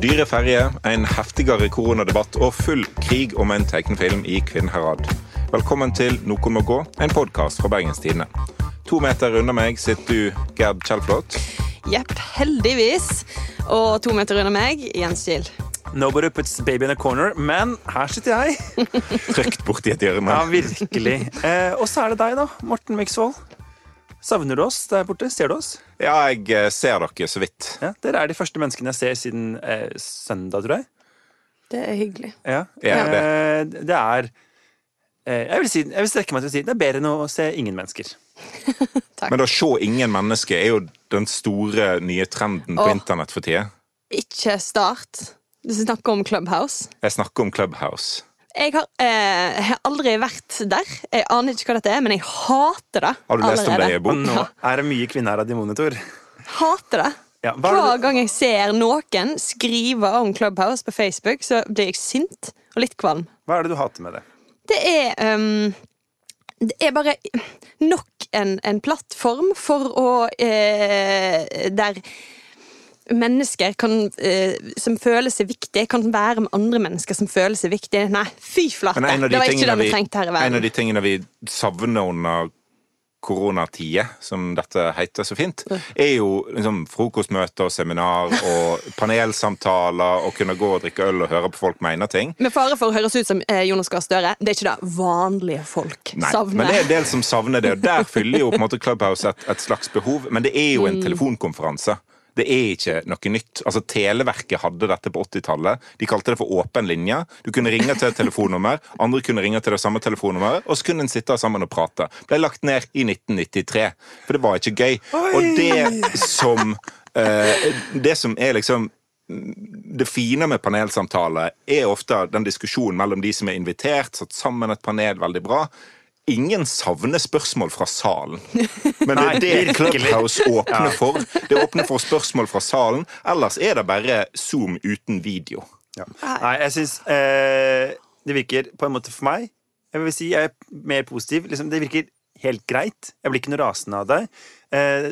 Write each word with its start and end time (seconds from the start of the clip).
Dyre 0.00 0.24
ferje, 0.24 0.60
en 0.88 1.02
heftigere 1.04 1.66
koronadebatt 1.68 2.38
og 2.40 2.54
full 2.56 2.86
krig 3.04 3.34
om 3.36 3.50
en 3.52 3.66
tegnefilm 3.68 4.22
i 4.24 4.38
Kvinnherad. 4.48 5.02
Velkommen 5.52 5.92
til 5.92 6.16
Noen 6.24 6.54
må 6.56 6.62
gå, 6.64 6.78
en 7.04 7.12
podkast 7.12 7.60
fra 7.60 7.68
Bergens 7.68 8.00
Tidende. 8.00 8.24
To 8.88 8.96
meter 9.04 9.36
under 9.36 9.52
meg 9.52 9.76
sitter 9.82 10.08
du, 10.08 10.40
Gerd 10.56 10.80
Kjellflot. 10.88 11.36
Jepp, 11.92 12.16
heldigvis. 12.38 13.26
Og 13.68 14.00
to 14.00 14.16
meter 14.16 14.40
under 14.40 14.56
meg, 14.56 14.86
Jens 14.96 15.26
Gill. 15.28 15.44
Nobody 15.92 16.32
puts 16.32 16.56
baby 16.64 16.88
in 16.88 16.94
a 16.94 16.96
corner, 16.96 17.36
men 17.36 17.76
her 17.92 18.08
sitter 18.08 18.40
jeg. 18.40 18.56
Trygt 19.36 19.66
borti 19.68 19.92
et 19.92 20.00
hjørne. 20.00 20.32
Ja, 20.32 20.48
virkelig. 20.48 21.18
Eh, 21.44 21.76
og 21.76 21.84
så 21.92 22.06
er 22.06 22.14
det 22.14 22.22
deg, 22.24 22.40
da, 22.40 22.48
Morten 22.64 22.96
Miksvold. 22.96 23.36
Savner 24.20 24.56
du 24.58 24.64
oss 24.66 24.82
der 24.90 25.06
borte? 25.08 25.30
Ser 25.32 25.48
du 25.48 25.56
oss? 25.56 25.78
Ja, 26.00 26.14
jeg 26.28 26.44
eh, 26.52 26.68
ser 26.74 27.00
dere 27.00 27.28
så 27.28 27.40
vidt. 27.40 27.70
Ja, 27.80 27.94
Dere 28.04 28.24
er 28.24 28.28
de 28.30 28.36
første 28.36 28.60
menneskene 28.60 28.92
jeg 28.92 28.98
ser 28.98 29.16
siden 29.16 29.54
eh, 29.64 29.88
søndag, 29.96 30.66
tror 30.66 30.80
jeg. 30.80 30.88
Det 31.70 31.80
er 31.86 31.96
hyggelig. 31.96 32.32
Ja, 32.44 32.64
Ja, 32.84 33.02
det. 33.08 33.20
Eh, 33.22 33.64
det 33.88 33.96
er 33.96 34.28
eh, 35.24 35.44
jeg, 35.46 35.60
vil 35.62 35.70
si, 35.72 35.84
jeg 35.86 36.04
vil 36.04 36.12
strekke 36.12 36.36
meg 36.36 36.44
til 36.44 36.50
å 36.50 36.54
si 36.56 36.64
det 36.66 36.74
er 36.74 36.80
bedre 36.84 37.00
enn 37.00 37.08
å 37.08 37.28
se 37.30 37.48
ingen 37.56 37.76
mennesker. 37.78 38.12
Men 39.32 39.44
å 39.44 39.48
se 39.48 39.68
ingen 39.84 40.12
mennesker 40.12 40.56
er 40.58 40.68
jo 40.72 40.80
den 41.12 41.28
store 41.28 41.92
nye 42.04 42.26
trenden 42.28 42.76
på 42.76 42.88
Åh. 42.88 42.94
internett 42.96 43.32
for 43.32 43.44
tida. 43.44 43.68
Ikke 44.10 44.56
start. 44.60 45.36
Du 45.64 45.74
snakker 45.76 46.16
om 46.16 46.24
Clubhouse. 46.24 46.88
Jeg 47.04 47.14
snakker 47.14 47.44
om 47.46 47.52
Clubhouse. 47.52 48.24
Jeg 48.56 48.72
har, 48.74 48.86
eh, 48.98 49.54
jeg 49.54 49.64
har 49.68 49.80
aldri 49.86 50.14
vært 50.18 50.56
der. 50.70 50.92
Jeg 51.12 51.24
aner 51.30 51.54
ikke 51.54 51.70
hva 51.70 51.76
dette 51.78 51.92
er, 51.94 52.00
men 52.02 52.16
jeg 52.16 52.24
hater 52.26 53.04
det 53.06 53.12
Har 53.28 53.38
du 53.38 53.44
lest 53.46 53.68
om 53.68 53.74
det 53.76 53.80
i 53.80 53.94
allerede. 53.94 54.00
bok? 54.02 54.22
Nå 54.26 54.46
er 54.70 54.80
det 54.80 54.86
mye 54.90 55.06
kvinner 55.12 55.42
av 55.42 55.50
i 55.50 55.58
monitor. 55.58 55.96
Hater 56.58 57.04
det. 57.04 57.12
Ja, 57.46 57.54
er 57.54 57.60
Hver 57.62 58.00
gang 58.02 58.18
jeg 58.20 58.28
ser 58.28 58.72
noen 58.76 59.36
skrive 59.40 60.10
om 60.18 60.34
Clubhouse 60.36 60.84
på 60.84 60.92
Facebook, 60.92 61.42
så 61.46 61.62
blir 61.70 61.88
jeg 61.88 61.96
sint 61.96 62.50
og 62.76 62.82
litt 62.84 62.96
kvalm. 63.00 63.26
hva 63.46 63.58
er 63.58 63.62
det 63.64 63.72
du 63.72 63.78
hater 63.78 64.02
med 64.04 64.18
det? 64.18 64.24
Det 64.70 64.80
er 64.86 65.34
um, 65.34 65.72
Det 66.60 66.76
er 66.80 66.92
bare 66.92 67.14
nok 67.80 68.26
en, 68.36 68.58
en 68.62 68.80
plattform 68.84 69.54
for 69.56 69.88
å 69.96 70.10
eh, 70.38 71.70
Der 71.72 71.96
mennesker 73.10 73.74
kan, 73.78 74.10
eh, 74.18 74.54
som 74.76 74.96
føler 74.98 75.32
seg 75.32 75.50
viktige, 75.50 75.86
kan 75.90 76.06
være 76.12 76.46
med 76.46 76.54
andre 76.56 76.78
mennesker 76.86 77.16
som 77.16 77.30
føler 77.30 77.58
seg 77.58 77.74
viktige. 77.74 78.08
Nei, 78.12 78.26
fy 78.38 78.68
flate! 78.70 79.02
De 79.02 79.28
Det 79.28 79.38
var 79.40 79.50
ikke 79.50 79.68
det 79.72 79.78
vi 79.84 79.90
trengte 79.90 80.22
her 80.22 80.30
i 80.30 80.34
verden. 80.34 80.46
En 80.52 80.60
av 80.60 80.64
de 80.64 80.72
tingene 80.74 81.04
vi 81.04 81.18
savner 81.48 82.08
under 82.08 82.50
koronatida, 83.20 84.06
som 84.20 84.54
dette 84.54 84.94
heter 84.96 85.24
så 85.28 85.36
fint, 85.36 85.64
er 85.94 86.14
jo 86.14 86.46
liksom 86.54 86.86
frokostmøter 86.88 87.68
og 87.68 87.72
seminar 87.72 88.32
og 88.32 88.86
panelsamtaler 88.96 90.24
og 90.24 90.32
kunne 90.38 90.56
gå 90.56 90.70
og 90.76 90.84
drikke 90.86 91.10
øl 91.10 91.26
og 91.26 91.32
høre 91.32 91.50
på 91.52 91.60
folk 91.60 91.82
mene 91.84 92.08
ting. 92.08 92.32
Med 92.40 92.52
fare 92.54 92.78
for 92.80 92.88
å 92.88 92.96
høres 92.96 93.16
ut 93.18 93.28
som 93.28 93.42
eh, 93.46 93.66
Jonas 93.68 93.92
Gahr 93.92 94.04
Støre, 94.04 94.34
det 94.40 94.54
er 94.54 94.56
ikke 94.56 94.70
det 94.70 94.92
vanlige 94.96 95.64
folk 95.68 96.14
Nei, 96.16 96.32
savner. 96.32 96.62
men 96.62 96.72
det 96.72 96.78
er 96.78 96.86
en 96.86 96.92
del 96.94 97.10
som 97.12 97.24
savner 97.26 97.64
det, 97.64 97.76
og 97.76 97.84
der 97.84 98.08
fyller 98.08 98.46
jo 98.46 98.52
på 98.54 98.60
en 98.60 98.64
måte 98.64 98.80
Clubhouse 98.80 99.28
et, 99.28 99.48
et 99.52 99.68
slags 99.68 99.92
behov. 99.92 100.30
Men 100.32 100.46
det 100.46 100.54
er 100.56 100.72
jo 100.78 100.88
en 100.88 101.02
telefonkonferanse. 101.04 102.00
Det 102.40 102.46
er 102.48 102.70
ikke 102.74 103.00
noe 103.10 103.32
nytt. 103.34 103.62
Altså, 103.66 103.82
Televerket 103.84 104.62
hadde 104.62 104.88
dette 104.88 105.12
på 105.12 105.24
80-tallet. 105.26 105.88
De 106.00 106.08
kalte 106.08 106.32
det 106.32 106.40
for 106.40 106.52
åpen 106.60 106.88
linje. 106.88 107.18
Du 107.44 107.50
kunne 107.52 107.72
ringe 107.72 107.96
til 107.96 108.08
et 108.08 108.16
telefonnummer, 108.16 108.80
andre 109.02 109.20
kunne 109.24 109.44
ringe 109.44 109.60
til 109.60 109.76
det 109.76 109.82
samme 109.82 110.00
telefonnummeret, 110.00 110.64
og 110.64 110.78
så 110.78 110.88
kunne 110.88 111.04
en 111.04 111.12
sitte 111.12 111.36
sammen 111.40 111.66
og 111.66 111.72
prate. 111.72 112.08
Ble 112.30 112.40
lagt 112.40 112.64
ned 112.64 112.88
i 112.94 113.04
1993, 113.04 113.90
for 114.24 114.36
det 114.36 114.44
var 114.46 114.60
ikke 114.60 114.76
gøy. 114.80 114.96
Og 115.34 115.50
det 115.58 116.16
som 116.24 116.74
eh, 117.18 117.68
Det 117.92 118.16
som 118.16 118.36
er 118.40 118.56
liksom 118.56 118.88
det 119.98 120.08
fine 120.08 120.46
med 120.50 120.58
panelsamtale 120.62 121.50
er 121.66 121.86
ofte 121.86 122.24
den 122.32 122.42
diskusjonen 122.42 122.98
mellom 122.98 123.20
de 123.22 123.30
som 123.34 123.46
er 123.46 123.58
invitert, 123.58 124.16
satt 124.18 124.34
sammen 124.34 124.72
et 124.74 124.82
panel 124.82 125.20
veldig 125.20 125.42
bra. 125.44 125.60
Ingen 126.30 126.66
savner 126.68 127.20
spørsmål 127.22 127.72
fra 127.74 127.86
salen. 127.90 128.40
Men 129.08 129.18
det 129.18 129.26
er 129.26 129.40
det. 129.42 129.74
Clubhouse 129.78 130.46
åpner 130.46 130.94
for. 130.96 131.18
Det 131.50 131.58
åpner 131.58 131.88
for 131.88 132.02
spørsmål 132.02 132.48
fra 132.50 132.62
salen. 132.64 133.06
Ellers 133.28 133.58
er 133.58 133.80
det 133.80 133.86
bare 133.88 134.22
Zoom 134.38 134.78
uten 134.84 135.20
video. 135.24 135.64
Ja. 135.98 136.06
Nei, 136.22 136.54
jeg 136.62 136.76
syns 136.78 137.00
eh, 137.10 137.96
det 138.28 138.36
virker 138.36 138.70
på 138.78 138.86
en 138.86 138.92
måte 138.94 139.10
for 139.10 139.26
meg 139.26 139.48
Jeg 139.90 140.02
vil 140.04 140.12
si 140.14 140.28
jeg 140.30 140.50
er 140.52 140.52
mer 140.86 141.02
positiv. 141.08 141.48
Liksom, 141.50 141.70
det 141.72 141.82
virker 141.82 142.06
helt 142.44 142.62
greit. 142.70 143.12
Jeg 143.24 143.32
blir 143.32 143.42
ikke 143.42 143.52
noe 143.56 143.62
rasende 143.64 144.04
av 144.04 144.10
det. 144.12 144.20
Eh, 144.76 145.10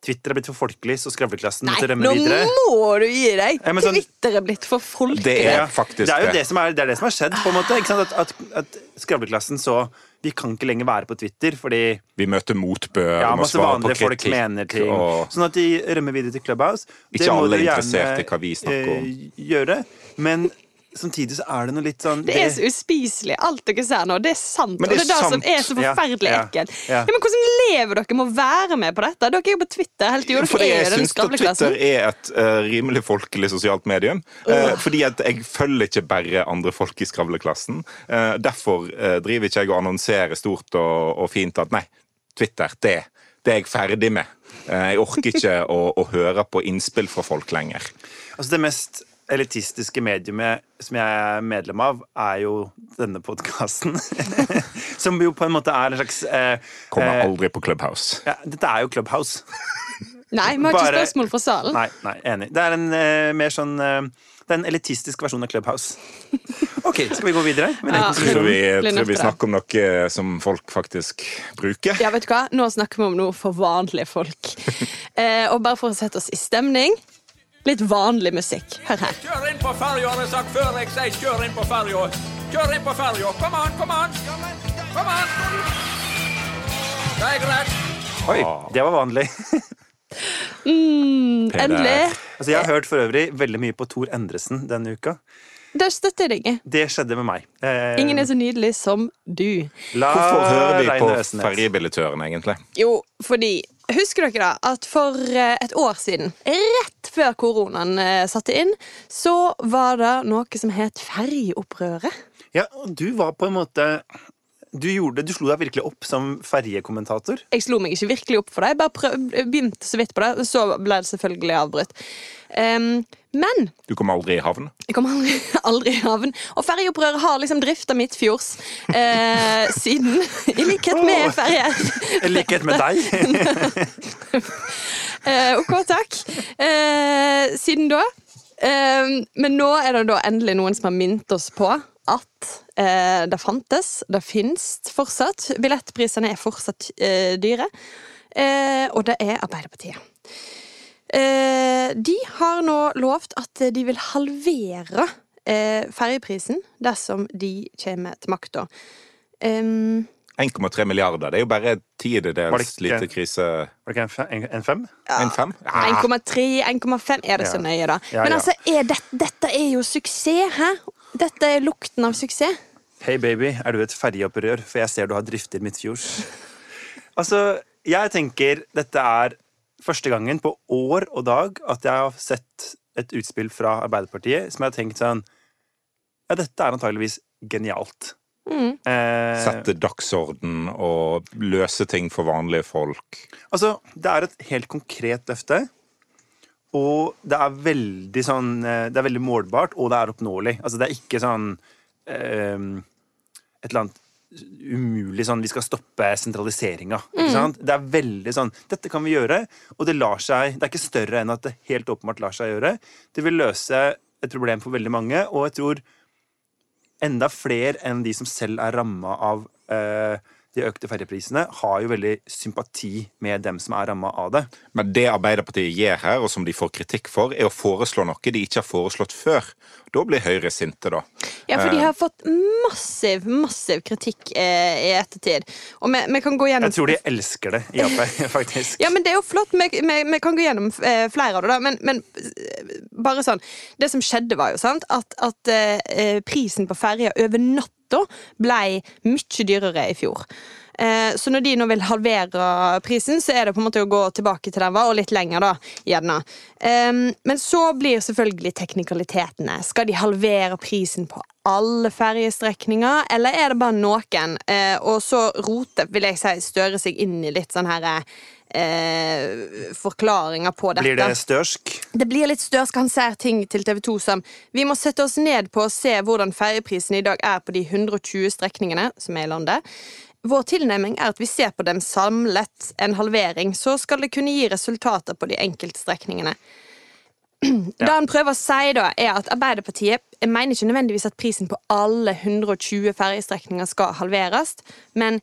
Twitter 0.00 0.32
er 0.32 0.38
blitt 0.38 0.48
for 0.48 0.56
folkelig, 0.56 0.94
så 1.02 1.10
skravleklassen 1.12 1.68
måtte 1.68 1.90
rømme 1.90 2.06
nå 2.06 2.12
videre. 2.16 2.46
må 2.48 2.86
du 3.02 3.04
gi 3.04 3.34
deg! 3.36 3.58
Ja, 3.60 3.74
sånn- 3.84 3.98
Twitter 3.98 4.38
er 4.38 4.44
blitt 4.46 4.64
for 4.64 4.80
folkelig. 4.80 5.24
Det 5.26 5.34
er 5.52 5.66
faktisk 5.68 6.06
det 6.08 6.14
er 6.14 6.24
jo 6.24 6.30
det. 6.38 6.44
som 6.48 6.56
er, 6.62 6.72
det 6.72 6.84
er 6.86 6.88
det 6.88 6.96
som 6.96 7.08
har 7.10 7.16
skjedd, 7.18 7.36
på 7.42 7.50
en 7.52 7.58
måte. 7.58 7.76
Ikke 7.82 7.90
sant? 7.92 8.14
At, 8.16 8.32
at, 8.32 8.62
at 8.62 9.02
skravleklassen 9.04 9.60
så 9.60 9.76
Vi 10.22 10.30
kan 10.36 10.52
ikke 10.52 10.66
lenger 10.68 10.84
være 10.84 11.06
på 11.08 11.16
Twitter 11.16 11.54
fordi 11.56 11.82
Vi 12.20 12.26
møter 12.28 12.54
motbør, 12.58 13.20
ja, 13.22 13.30
masse 13.40 13.56
vanlige 13.58 13.96
folk 13.96 14.24
mener 14.28 14.68
ting. 14.68 14.90
Og 14.92 15.30
Sånn 15.32 15.46
at 15.46 15.54
de 15.56 15.66
rømmer 15.96 16.12
videre 16.12 16.34
til 16.34 16.42
Clubhouse. 16.44 16.84
Det 17.08 17.20
Ikke 17.22 17.32
må 17.32 17.44
alle 17.46 17.56
er 17.56 17.64
interessert 17.70 18.20
i 18.20 18.26
hva 18.28 18.40
vi 18.42 18.50
snakker 18.54 18.90
om. 18.98 19.06
eh, 19.06 19.46
gjøre. 19.54 19.78
Men 20.18 20.50
samtidig 20.96 21.36
så 21.38 21.44
er 21.46 21.68
det 21.68 21.74
noe 21.76 21.84
litt 21.84 22.02
sånn 22.02 22.22
Det 22.26 22.34
er 22.40 22.48
så 22.52 22.66
uspiselig, 22.66 23.36
alt 23.46 23.62
dere 23.68 23.84
ser 23.86 24.08
nå. 24.10 24.16
Det 24.22 24.32
er 24.32 24.38
sant. 24.38 24.78
Det 24.80 24.88
er 24.88 24.92
og 24.92 24.98
det 24.98 25.04
er 25.04 25.10
det 25.10 25.28
som 25.34 25.44
er 25.52 25.62
så 25.66 25.76
forferdelig 25.78 26.30
ja, 26.30 26.40
ekkelt. 26.42 26.72
ja. 26.88 27.02
Ja, 27.02 27.02
men 27.10 27.22
hvordan 27.22 27.44
lever 27.60 28.00
dere 28.00 28.16
med 28.18 28.24
å 28.24 28.34
være 28.38 28.78
med 28.80 28.96
på 28.96 29.04
dette? 29.06 29.30
Dere 29.30 29.40
er 29.44 29.54
jo 29.54 29.60
på 29.60 29.68
Twitter 29.76 30.14
hele 30.14 30.26
tida. 30.28 30.42
Fordi 30.50 30.66
Dere 30.66 30.78
er 30.78 30.82
jeg 30.82 30.90
jo 30.90 30.98
syns 30.98 31.14
at 31.14 31.36
Twitter 31.36 31.76
er 31.90 32.08
et 32.08 32.32
uh, 32.34 32.58
rimelig 32.66 33.04
folkelig 33.06 33.52
sosialt 33.52 33.86
medium. 33.90 34.22
Uh, 34.48 34.74
fordi 34.82 35.04
at 35.06 35.22
jeg 35.26 35.44
følger 35.46 35.90
ikke 35.90 36.04
bare 36.10 36.46
andre 36.50 36.74
folk 36.74 37.04
i 37.04 37.08
skravleklassen. 37.08 37.84
Uh, 38.10 38.34
derfor 38.42 38.90
driver 39.24 39.50
ikke 39.50 39.62
jeg 39.62 39.70
og 39.70 39.78
annonserer 39.78 40.38
stort 40.38 40.74
og, 40.78 41.22
og 41.22 41.30
fint 41.30 41.58
at 41.62 41.70
nei, 41.74 41.84
Twitter, 42.38 42.74
det, 42.82 42.96
det 43.46 43.54
er 43.54 43.62
jeg 43.62 43.70
ferdig 43.70 44.10
med. 44.18 44.36
Jeg 44.66 44.98
orker 45.00 45.30
ikke 45.30 45.54
å, 45.76 45.78
å 45.94 46.08
høre 46.10 46.44
på 46.50 46.64
innspill 46.66 47.08
fra 47.10 47.24
folk 47.26 47.54
lenger. 47.54 47.86
Altså 48.36 48.56
Det 48.56 48.62
mest 48.62 49.02
elitistiske 49.30 50.02
mediumet 50.04 50.64
som 50.82 50.96
jeg 50.98 51.18
er 51.24 51.44
medlem 51.44 51.80
av, 51.84 52.00
er 52.18 52.40
jo 52.44 52.54
denne 52.98 53.20
podkasten. 53.24 53.94
som 55.04 55.20
jo 55.22 55.32
på 55.36 55.46
en 55.46 55.54
måte 55.54 55.72
er 55.74 55.92
en 55.92 56.00
slags 56.00 56.22
eh, 56.24 56.72
Kommer 56.92 57.20
eh, 57.20 57.26
aldri 57.28 57.50
på 57.52 57.62
Clubhouse. 57.64 58.22
ja, 58.26 58.36
Dette 58.44 58.66
er 58.70 58.86
jo 58.86 58.92
Clubhouse. 58.92 59.44
Nei, 60.30 60.52
vi 60.56 60.62
har 60.62 60.74
ikke 60.74 60.78
Bare- 60.78 60.98
spørsmål 61.00 61.30
fra 61.32 61.38
salen. 61.42 61.74
Nei, 61.74 61.88
nei, 62.06 62.16
enig. 62.32 62.50
Det 62.54 62.62
er 62.62 62.76
en 62.76 62.84
eh, 62.94 63.30
mer 63.34 63.50
sånn 63.50 63.72
eh, 63.82 64.04
Det 64.44 64.54
er 64.54 64.60
en 64.60 64.66
elitistisk 64.70 65.22
versjon 65.24 65.42
av 65.46 65.50
Clubhouse. 65.50 65.98
OK, 66.88 67.00
skal 67.10 67.26
vi 67.28 67.34
gå 67.34 67.42
videre? 67.46 67.72
Ja. 67.86 68.10
Tror 68.16 68.46
vi, 68.46 68.56
tror 68.86 69.08
vi 69.08 69.18
snakker 69.18 69.48
om 69.48 69.56
noe 69.58 70.08
som 70.10 70.36
folk 70.42 70.70
faktisk 70.74 71.22
bruker. 71.58 71.98
Ja, 72.02 72.10
vet 72.14 72.26
du 72.26 72.30
hva? 72.32 72.44
Nå 72.54 72.66
snakker 72.72 73.02
vi 73.02 73.08
om 73.10 73.18
noe 73.18 73.34
for 73.36 73.54
vanlige 73.58 74.06
folk. 74.10 74.54
Eh, 75.18 75.46
og 75.52 75.60
bare 75.66 75.78
for 75.78 75.90
å 75.92 75.98
sette 75.98 76.18
oss 76.22 76.30
i 76.34 76.38
stemning, 76.38 76.94
litt 77.68 77.80
vanlig 77.90 78.32
musikk. 78.34 78.78
Hør 78.88 79.02
her. 79.04 79.18
Kjør 79.24 79.48
inn 79.50 79.58
på 79.62 79.72
ferja, 79.80 80.08
har 80.14 80.22
jeg 80.24 80.30
sagt 80.32 80.52
før. 80.54 80.78
Jeg 80.80 80.92
sier 80.94 81.18
kjør 81.20 81.44
inn 81.46 81.54
på 81.56 81.64
ferja. 81.70 82.06
Kjør 82.54 82.74
inn 82.76 82.86
på 82.86 82.94
ferja. 82.98 83.32
Kom 83.40 83.58
an, 83.60 83.76
kom 83.80 83.94
an. 83.94 84.16
Kom 84.94 85.12
an. 85.16 85.36
Det 87.20 87.28
er 87.28 87.42
greit. 87.44 87.76
Oi, 88.30 88.40
det 88.74 88.84
var 88.86 88.94
vanlig. 88.96 89.26
Mm, 90.66 91.50
endelig. 91.54 92.10
Altså, 92.40 92.50
jeg 92.50 92.58
har 92.58 92.66
hørt 92.68 92.86
for 92.88 93.00
øvrig 93.04 93.28
veldig 93.38 93.60
mye 93.62 93.76
på 93.76 93.86
Tor 93.88 94.10
Endresen 94.16 94.64
denne 94.70 94.96
uka. 94.96 95.14
Det 95.70 95.86
støtter 95.94 96.32
jeg 96.34 96.42
deg. 96.42 96.56
Det 96.66 96.82
skjedde 96.90 97.14
med 97.20 97.28
meg. 97.28 97.44
Eh, 97.62 98.00
Ingen 98.02 98.18
er 98.18 98.26
så 98.26 98.34
nydelig 98.34 98.72
som 98.74 99.04
du. 99.24 99.68
la 99.94 100.08
Hvorfor 100.16 100.48
hører 100.50 100.80
vi 100.82 100.96
på 100.98 101.42
ferjebilletøren, 101.44 102.24
egentlig? 102.26 102.56
Jo, 102.80 102.96
fordi 103.22 103.52
Husker 103.90 104.28
dere 104.28 104.44
da 104.44 104.72
at 104.72 104.86
for 104.86 105.16
eh, 105.18 105.56
et 105.58 105.74
år 105.78 105.98
siden, 105.98 106.34
rett 106.46 107.10
før 107.10 107.34
koronaen 107.38 107.98
eh, 107.98 108.26
satte 108.30 108.54
inn, 108.54 108.70
så 109.10 109.52
var 109.58 109.98
det 109.98 110.14
noe 110.30 110.60
som 110.60 110.70
het 110.74 111.02
ferjeopprøret? 111.02 112.26
Ja, 112.54 112.66
du 112.86 113.10
var 113.18 113.36
på 113.38 113.46
en 113.46 113.56
måte 113.58 113.86
du, 114.72 114.86
gjorde, 114.92 115.24
du 115.26 115.32
slo 115.34 115.48
deg 115.50 115.60
virkelig 115.64 115.82
opp 115.88 116.06
som 116.06 116.36
ferjekommentator. 116.46 117.40
Jeg 117.50 117.64
slo 117.66 117.80
meg 117.82 117.96
ikke 117.96 118.10
virkelig 118.12 118.38
opp 118.42 118.52
for 118.54 118.62
det. 118.62 118.74
Jeg 118.74 118.78
bare 118.82 118.94
prøv, 118.94 119.16
begynte 119.50 119.86
så 119.88 119.98
vidt 120.00 120.14
på 120.14 120.22
det, 120.22 120.34
og 120.42 120.46
så 120.46 120.66
ble 120.78 121.00
det 121.02 121.08
selvfølgelig 121.10 121.56
avbrutt. 121.58 121.96
Um, 122.50 123.02
men 123.30 123.68
Du 123.86 123.92
kom 123.94 124.10
aldri 124.10 124.40
i 124.40 124.42
havn? 124.42 124.72
jeg 124.88 124.94
kom 124.96 125.06
aldri, 125.06 125.36
aldri 125.70 125.92
i 125.94 126.00
havn. 126.02 126.32
Og 126.58 126.64
ferjeopprøret 126.66 127.20
har 127.22 127.36
liksom 127.38 127.60
drifta 127.62 127.94
midtfjords 127.94 128.48
eh, 128.90 129.70
siden. 129.76 130.18
I 130.50 130.66
likhet 130.66 130.98
med 131.06 131.30
ferjer. 131.38 131.76
I 132.26 132.32
likhet 132.34 132.66
med 132.66 132.82
deg. 132.82 132.98
Eh, 135.20 135.52
ok, 135.60 135.72
takk. 135.84 136.14
Eh, 136.64 137.50
siden 137.60 137.90
da. 137.92 137.98
Eh, 138.56 139.10
men 139.36 139.56
nå 139.58 139.66
er 139.84 139.98
det 139.98 140.06
da 140.08 140.16
endelig 140.24 140.54
noen 140.56 140.72
som 140.76 140.88
har 140.88 140.94
minnet 140.96 141.34
oss 141.36 141.50
på 141.52 141.68
at 142.10 142.52
eh, 142.76 143.26
det 143.30 143.40
fantes, 143.40 144.00
det 144.10 144.22
fins 144.24 144.66
fortsatt. 144.94 145.52
Billettprisene 145.62 146.32
er 146.32 146.40
fortsatt 146.40 146.90
eh, 146.98 147.36
dyre. 147.40 147.68
Eh, 148.30 148.86
og 148.94 149.06
det 149.08 149.16
er 149.22 149.40
Arbeiderpartiet. 149.42 149.98
Eh, 151.10 151.90
de 151.96 152.16
har 152.38 152.62
nå 152.62 152.78
lovt 153.02 153.34
at 153.40 153.64
de 153.74 153.82
vil 153.88 153.98
halvere 154.12 155.08
eh, 155.42 155.88
ferjeprisen 155.90 156.60
dersom 156.82 157.26
de 157.34 157.68
kommer 157.82 158.18
til 158.20 158.34
makta. 158.36 158.66
Um, 159.40 160.06
1,3 160.40 160.84
milliarder. 160.84 161.30
Det 161.30 161.40
er 161.40 161.44
jo 161.44 161.48
bare 161.50 161.72
en 161.74 161.80
det 161.80 161.84
tiendedels 162.00 162.78
lite 162.80 163.08
krise... 163.12 163.42
Var 163.84 163.92
det 163.92 163.96
ikke 163.96 164.08
fem? 164.08 164.46
En 164.52 164.64
fem? 164.64 164.86
Ja. 165.66 165.82
1,3, 166.00 166.44
1,5 166.64 167.20
Er 167.24 167.42
det 167.42 167.48
så 167.48 167.58
nøye, 167.60 167.86
da? 167.86 167.98
Ja, 168.12 168.24
Men 168.24 168.38
altså, 168.38 168.54
er 168.66 168.86
det, 168.88 168.96
dette 169.10 169.50
er 169.52 169.68
jo 169.74 169.82
suksess, 169.84 170.56
hæ? 170.56 170.70
Dette 171.18 171.48
er 171.56 171.64
lukten 171.64 172.06
av 172.06 172.14
suksess. 172.14 172.58
Hei, 173.00 173.16
baby, 173.16 173.54
er 173.56 173.72
du 173.72 173.80
et 173.80 173.94
ferjeopprør? 173.96 174.60
For 174.68 174.82
jeg 174.82 174.92
ser 174.92 175.08
du 175.08 175.14
har 175.16 175.24
drifter 175.24 175.62
midtfjords. 175.64 176.04
altså, 177.20 177.60
jeg 177.88 178.12
tenker 178.12 178.60
dette 178.76 179.00
er 179.00 179.38
første 179.80 180.12
gangen 180.12 180.42
på 180.44 180.52
år 180.76 181.08
og 181.08 181.24
dag 181.24 181.60
at 181.72 181.86
jeg 181.88 182.04
har 182.04 182.18
sett 182.20 182.74
et 183.00 183.14
utspill 183.16 183.48
fra 183.54 183.78
Arbeiderpartiet 183.86 184.52
som 184.52 184.66
jeg 184.66 184.72
har 184.72 184.76
tenkt 184.76 185.00
sånn 185.00 185.22
Ja, 186.28 186.36
dette 186.38 186.62
er 186.62 186.76
antageligvis 186.76 187.16
genialt. 187.50 188.12
Mm. 188.50 188.76
Eh, 188.86 189.40
Sette 189.42 189.74
dagsorden 189.80 190.68
og 190.70 191.30
løse 191.40 191.86
ting 191.90 192.10
for 192.12 192.28
vanlige 192.28 192.68
folk. 192.68 193.22
Altså, 193.50 193.78
det 193.96 194.12
er 194.12 194.26
et 194.28 194.36
helt 194.52 194.68
konkret 194.70 195.24
løfte. 195.32 195.64
Og 196.78 197.16
det 197.26 197.38
er 197.38 197.56
veldig 197.64 198.22
sånn 198.22 198.50
eh, 198.62 198.84
Det 198.92 199.00
er 199.00 199.08
veldig 199.08 199.24
målbart, 199.24 199.74
og 199.74 199.90
det 199.90 199.98
er 199.98 200.12
oppnåelig. 200.12 200.56
Altså, 200.62 200.78
det 200.78 200.86
er 200.86 200.94
ikke 200.94 201.22
sånn 201.22 201.48
eh, 202.06 202.68
Et 203.60 203.70
eller 203.70 203.82
annet 203.84 203.98
umulig 204.30 205.26
sånn 205.26 205.42
Vi 205.42 205.50
skal 205.50 205.64
stoppe 205.66 206.12
sentraliseringa. 206.20 207.00
Mm. 207.18 207.56
Det 207.58 207.74
er 207.74 207.88
veldig 207.96 208.34
sånn 208.36 208.52
Dette 208.70 208.92
kan 208.92 209.02
vi 209.06 209.16
gjøre, 209.16 209.42
og 209.76 209.88
det 209.88 209.96
lar 209.98 210.22
seg 210.22 210.56
Det 210.56 210.62
er 210.62 210.72
ikke 210.72 210.82
større 210.82 211.22
enn 211.24 211.34
at 211.34 211.48
det 211.48 211.56
helt 211.70 211.90
åpenbart 211.90 212.22
lar 212.22 212.36
seg 212.36 212.54
gjøre. 212.54 212.76
Det 213.14 213.26
vil 213.26 213.40
løse 213.40 213.80
et 214.20 214.34
problem 214.34 214.60
for 214.60 214.74
veldig 214.74 214.92
mange, 214.92 215.24
og 215.32 215.48
jeg 215.48 215.56
tror 215.56 215.80
enda 217.00 217.30
flere 217.32 217.80
enn 217.88 218.02
de 218.04 218.12
som 218.12 218.28
selv 218.28 218.60
er 218.60 218.76
ramma 218.76 219.14
av 219.24 219.46
eh, 219.72 220.20
de 220.56 220.64
økte 220.66 220.88
ferjeprisene, 220.90 221.44
har 221.60 221.82
jo 221.84 221.90
veldig 221.92 222.16
sympati 222.30 223.04
med 223.22 223.44
dem 223.44 223.60
som 223.62 223.76
er 223.78 223.90
ramma 223.92 224.10
av 224.18 224.32
det. 224.34 224.44
Men 224.74 224.92
det 224.96 225.06
Arbeiderpartiet 225.12 225.70
gjør 225.76 226.00
her, 226.02 226.24
og 226.24 226.30
som 226.32 226.46
de 226.46 226.54
får 226.56 226.72
kritikk 226.74 227.10
for, 227.12 227.34
er 227.34 227.46
å 227.46 227.52
foreslå 227.54 228.02
noe 228.08 228.18
de 228.34 228.42
ikke 228.46 228.60
har 228.60 228.66
foreslått 228.66 229.14
før. 229.14 229.46
Da 229.94 230.02
blir 230.06 230.22
Høyre 230.22 230.50
sinte, 230.54 230.90
da. 230.90 231.00
Ja, 231.50 231.58
for 231.58 231.70
de 231.70 231.78
Eh. 231.78 231.84
har 231.84 231.94
fått 231.98 232.22
massiv, 232.66 233.26
massiv 233.26 233.80
kritikk 233.86 234.32
eh, 234.38 234.90
i 234.90 234.92
ettertid. 234.98 235.46
Og 235.80 235.90
vi, 235.90 236.02
vi 236.14 236.20
kan 236.22 236.38
gå 236.38 236.46
gjennom 236.50 236.70
Jeg 236.70 236.76
tror 236.78 236.90
de 236.92 236.98
elsker 237.10 237.56
det 237.56 237.62
i 237.74 237.82
Ap, 237.86 237.96
faktisk. 238.38 238.78
Ja, 238.82 238.90
men 238.90 239.02
det 239.06 239.12
er 239.14 239.18
jo 239.18 239.26
flott. 239.26 239.50
Vi, 239.54 239.68
vi, 239.82 239.96
vi 240.12 240.20
kan 240.22 240.38
gå 240.38 240.44
gjennom 240.46 240.70
eh, 240.82 241.06
flere 241.10 241.38
av 241.38 241.42
det, 241.46 241.50
da. 241.50 241.58
Men, 241.62 241.78
men 241.82 242.02
eh, 242.22 242.76
bare 243.02 243.24
sånn 243.26 243.42
Det 243.80 243.90
som 243.90 244.02
skjedde, 244.04 244.38
var 244.38 244.54
jo 244.54 244.60
sant 244.62 244.86
at, 244.90 245.14
at 245.18 245.50
eh, 245.50 246.18
prisen 246.26 246.66
på 246.70 246.78
ferja 246.78 247.14
over 247.18 247.38
natta 247.90 248.06
ble 248.38 248.82
mye 249.04 249.44
dyrere 249.46 249.90
i 249.90 249.94
fjor. 249.94 250.24
Eh, 250.80 251.16
Så 251.20 251.30
når 251.30 251.44
de 251.44 251.56
nå 251.60 251.66
vil 251.68 251.82
halvere 251.84 252.80
prisen, 252.86 253.20
så 253.20 253.34
er 253.36 253.44
det 253.50 253.54
på 253.54 253.60
en 253.60 253.68
måte 253.68 253.82
å 253.84 253.90
gå 253.90 254.02
tilbake 254.16 254.50
til 254.50 254.62
den 254.64 254.72
var, 254.72 254.88
og 254.88 254.96
litt 254.96 255.12
lenger, 255.12 255.40
da. 255.40 255.54
Gjerne. 255.86 256.20
Men 257.24 257.38
så 257.40 257.60
blir 257.78 258.00
selvfølgelig 258.04 258.52
teknikalitetene. 258.54 259.62
Skal 259.64 259.86
de 259.88 259.96
halvere 259.96 260.56
prisen 260.60 261.06
på 261.08 261.22
alle 261.48 261.90
ferjestrekninger, 261.90 263.06
eller 263.10 263.32
er 263.32 263.52
det 263.52 263.60
bare 263.60 263.76
noen? 263.76 264.36
Eh, 264.46 264.76
Og 264.80 265.00
så 265.02 265.30
roter, 265.46 265.86
vil 265.90 266.02
jeg 266.02 266.18
si, 266.18 266.40
Støre 266.40 266.78
seg 266.78 266.96
inn 267.00 267.22
i 267.24 267.30
litt 267.32 267.52
sånn 267.52 267.68
her 267.68 268.04
eh, 268.54 269.72
forklaringer 269.76 270.52
på 270.52 270.72
dette. 270.74 270.84
Blir 270.84 270.96
det 270.98 271.16
størsk? 271.18 271.74
Det 271.92 272.08
blir 272.08 272.26
litt 272.30 272.42
størsk. 272.42 272.74
Han 272.80 272.90
ser 272.92 273.16
ting 273.20 273.42
til 273.46 273.64
TV 273.64 273.80
2 273.80 273.98
som 274.02 274.22
Vi 274.52 274.64
må 274.64 274.76
sette 274.78 275.04
oss 275.04 275.16
ned 275.20 275.50
på 275.52 275.64
å 275.66 275.72
se 275.72 275.94
hvordan 276.02 276.34
ferjeprisen 276.34 276.98
i 276.98 277.04
dag 277.06 277.20
er 277.22 277.40
på 277.40 277.54
de 277.56 277.64
120 277.64 278.30
strekningene 278.36 278.90
som 278.98 279.16
er 279.16 279.28
i 279.28 279.30
landet. 279.30 279.74
Vår 280.28 280.42
tilnærming 280.42 280.98
er 280.98 281.14
at 281.14 281.20
vi 281.20 281.26
ser 281.28 281.54
på 281.56 281.64
dem 281.64 281.80
samlet. 281.80 282.72
En 282.78 282.94
halvering. 282.98 283.54
Så 283.56 283.78
skal 283.80 284.04
det 284.04 284.12
kunne 284.14 284.34
gi 284.34 284.48
resultater 284.52 285.16
på 285.16 285.30
de 285.30 285.38
enkelte 285.40 285.80
strekningene. 285.80 286.34
Det 287.40 287.88
han 287.88 288.08
prøver 288.10 288.34
å 288.34 288.36
si, 288.36 288.72
da, 288.76 288.90
er 289.00 289.14
at 289.16 289.30
Arbeiderpartiet 289.32 290.04
jeg 290.20 290.28
mener 290.28 290.52
ikke 290.52 290.68
nødvendigvis 290.68 291.08
at 291.08 291.16
prisen 291.16 291.48
på 291.48 291.56
alle 291.72 292.12
120 292.12 292.92
ferjestrekninger 292.96 293.68
skal 293.70 293.94
halveres, 293.96 294.58
men 294.92 295.22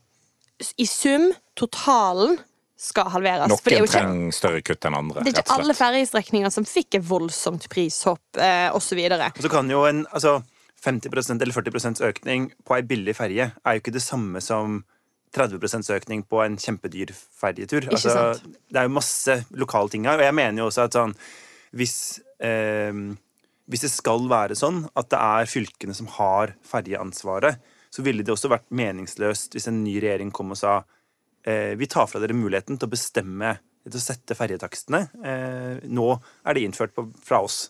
i 0.82 0.88
sum, 0.90 1.30
totalen, 1.58 2.40
skal 2.78 3.10
halveres. 3.14 3.46
Er 3.46 3.54
Noen 3.54 3.86
ikke 3.86 3.94
trenger 3.94 4.34
større 4.38 4.62
kutt 4.66 4.86
enn 4.86 4.98
andre. 4.98 5.22
det 5.22 5.32
er 5.32 5.38
rett 5.40 5.46
ikke 5.46 5.58
alle 5.58 5.76
ferjestrekninger 5.78 6.54
som 6.54 6.66
fikk 6.66 7.00
et 7.00 7.06
voldsomt 7.06 7.66
prishopp 7.74 8.38
eh, 8.42 8.70
osv. 8.74 8.98
videre. 8.98 9.32
så 9.42 9.50
kan 9.50 9.70
jo 9.70 9.86
en 9.90 10.04
altså, 10.12 10.40
50% 10.88 11.44
eller 11.44 11.56
40% 11.56 12.04
økning 12.07 12.51
på 12.66 12.78
ei 12.78 12.86
billig 12.88 13.18
ferje 13.18 13.51
er 13.51 13.75
jo 13.75 13.84
ikke 13.84 13.95
det 13.95 14.06
samme 14.06 14.42
som 14.44 14.81
30% 15.36 15.92
økning 15.94 16.24
på 16.24 16.39
en 16.42 16.56
kjempedyr 16.57 17.12
ferjetur. 17.12 17.89
Altså, 17.92 18.31
det 18.72 18.80
er 18.80 18.88
jo 18.88 18.95
masse 18.95 19.42
lokale 19.60 19.92
ting 19.94 20.07
her. 20.07 20.18
Og 20.18 20.25
jeg 20.25 20.36
mener 20.39 20.63
jo 20.63 20.72
også 20.72 20.88
at 20.88 20.95
sånn 20.95 21.16
Hvis 21.75 21.98
eh, 22.39 22.95
hvis 23.68 23.84
det 23.84 23.92
skal 23.92 24.28
være 24.31 24.56
sånn 24.56 24.86
at 24.95 25.10
det 25.12 25.19
er 25.19 25.50
fylkene 25.51 25.95
som 25.95 26.07
har 26.16 26.54
ferjeansvaret, 26.66 27.60
så 27.92 28.04
ville 28.04 28.24
det 28.24 28.31
også 28.31 28.51
vært 28.51 28.69
meningsløst 28.72 29.56
hvis 29.56 29.68
en 29.68 29.81
ny 29.83 29.98
regjering 30.00 30.31
kom 30.36 30.54
og 30.56 30.60
sa 30.60 30.78
eh, 31.44 31.74
vi 31.80 31.90
tar 31.92 32.07
fra 32.07 32.22
dere 32.24 32.36
muligheten 32.38 32.80
til 32.80 32.88
å 32.88 32.94
bestemme 32.94 33.57
til 33.88 34.00
å 34.00 34.04
sette 34.04 34.36
ferjetakstene. 34.36 35.01
Eh, 35.19 35.88
nå 35.88 36.07
er 36.16 36.56
det 36.56 36.63
innført 36.63 36.95
på, 36.95 37.07
fra 37.24 37.42
oss. 37.44 37.68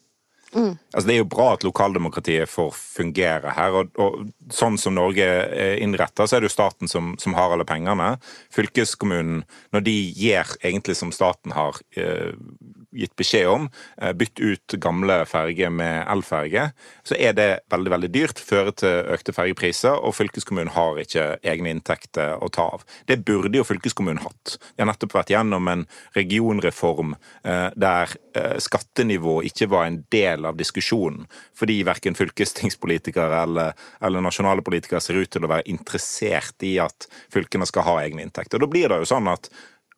Altså, 0.55 1.05
det 1.07 1.15
er 1.15 1.19
jo 1.21 1.29
bra 1.31 1.47
at 1.55 1.65
lokaldemokratiet 1.67 2.49
får 2.49 2.71
fungere 2.77 3.53
her. 3.57 3.75
Og, 3.81 3.99
og 3.99 4.53
sånn 4.53 4.79
som 4.79 4.95
Norge 4.97 5.25
er 5.27 5.81
innrettet, 5.83 6.23
så 6.27 6.37
er 6.37 6.43
det 6.43 6.51
jo 6.51 6.55
staten 6.55 6.91
som, 6.91 7.13
som 7.21 7.35
har 7.37 7.53
alle 7.53 7.67
pengene. 7.67 8.13
Fylkeskommunen, 8.55 9.43
når 9.75 9.87
de 9.87 9.97
gjør 10.15 10.55
egentlig 10.61 10.97
som 10.99 11.13
staten 11.15 11.55
har 11.57 11.81
eh, 11.99 12.31
gitt 12.97 13.15
beskjed 13.19 13.47
om, 13.49 13.69
eh, 14.01 14.13
bytt 14.13 14.39
ut 14.39 14.75
gamle 14.81 15.19
ferger 15.25 15.69
med 15.69 16.05
elferge, 16.09 16.71
så 17.03 17.15
er 17.19 17.33
det 17.33 17.49
veldig 17.69 17.93
veldig 17.93 18.11
dyrt, 18.11 18.39
fører 18.39 18.75
til 18.75 19.11
økte 19.13 19.33
fergepriser, 19.35 19.97
og 20.03 20.15
fylkeskommunen 20.15 20.73
har 20.75 20.99
ikke 21.01 21.27
egne 21.43 21.71
inntekter 21.73 22.41
å 22.41 22.49
ta 22.51 22.67
av. 22.77 22.85
Det 23.07 23.23
burde 23.25 23.59
jo 23.59 23.67
fylkeskommunen 23.67 24.21
hatt. 24.23 24.57
De 24.75 24.83
har 24.83 24.91
nettopp 24.91 25.15
vært 25.17 25.33
gjennom 25.33 25.67
en 25.71 25.85
regionreform 26.15 27.15
eh, 27.43 27.69
der 27.75 28.15
eh, 28.35 28.57
skattenivå 28.63 29.39
ikke 29.47 29.69
var 29.71 29.87
en 29.87 30.03
del 30.13 30.45
av 30.45 30.57
diskusjonen, 30.59 31.27
fordi 31.57 31.83
verken 31.87 32.17
fylkestingspolitikere 32.17 33.43
eller, 33.43 33.73
eller 34.01 34.25
nasjonale 34.25 34.65
politikere 34.65 35.01
ser 35.03 35.21
ut 35.21 35.31
til 35.33 35.45
å 35.45 35.51
være 35.51 35.67
interessert 35.71 36.63
i 36.67 36.77
at 36.83 37.09
fylkene 37.33 37.67
skal 37.69 37.87
ha 37.87 37.97
egne 38.03 38.25
inntekter. 38.25 38.61
Da 38.61 38.69
blir 38.69 38.89
det 38.91 39.01
jo 39.03 39.09
sånn 39.09 39.29
at 39.31 39.49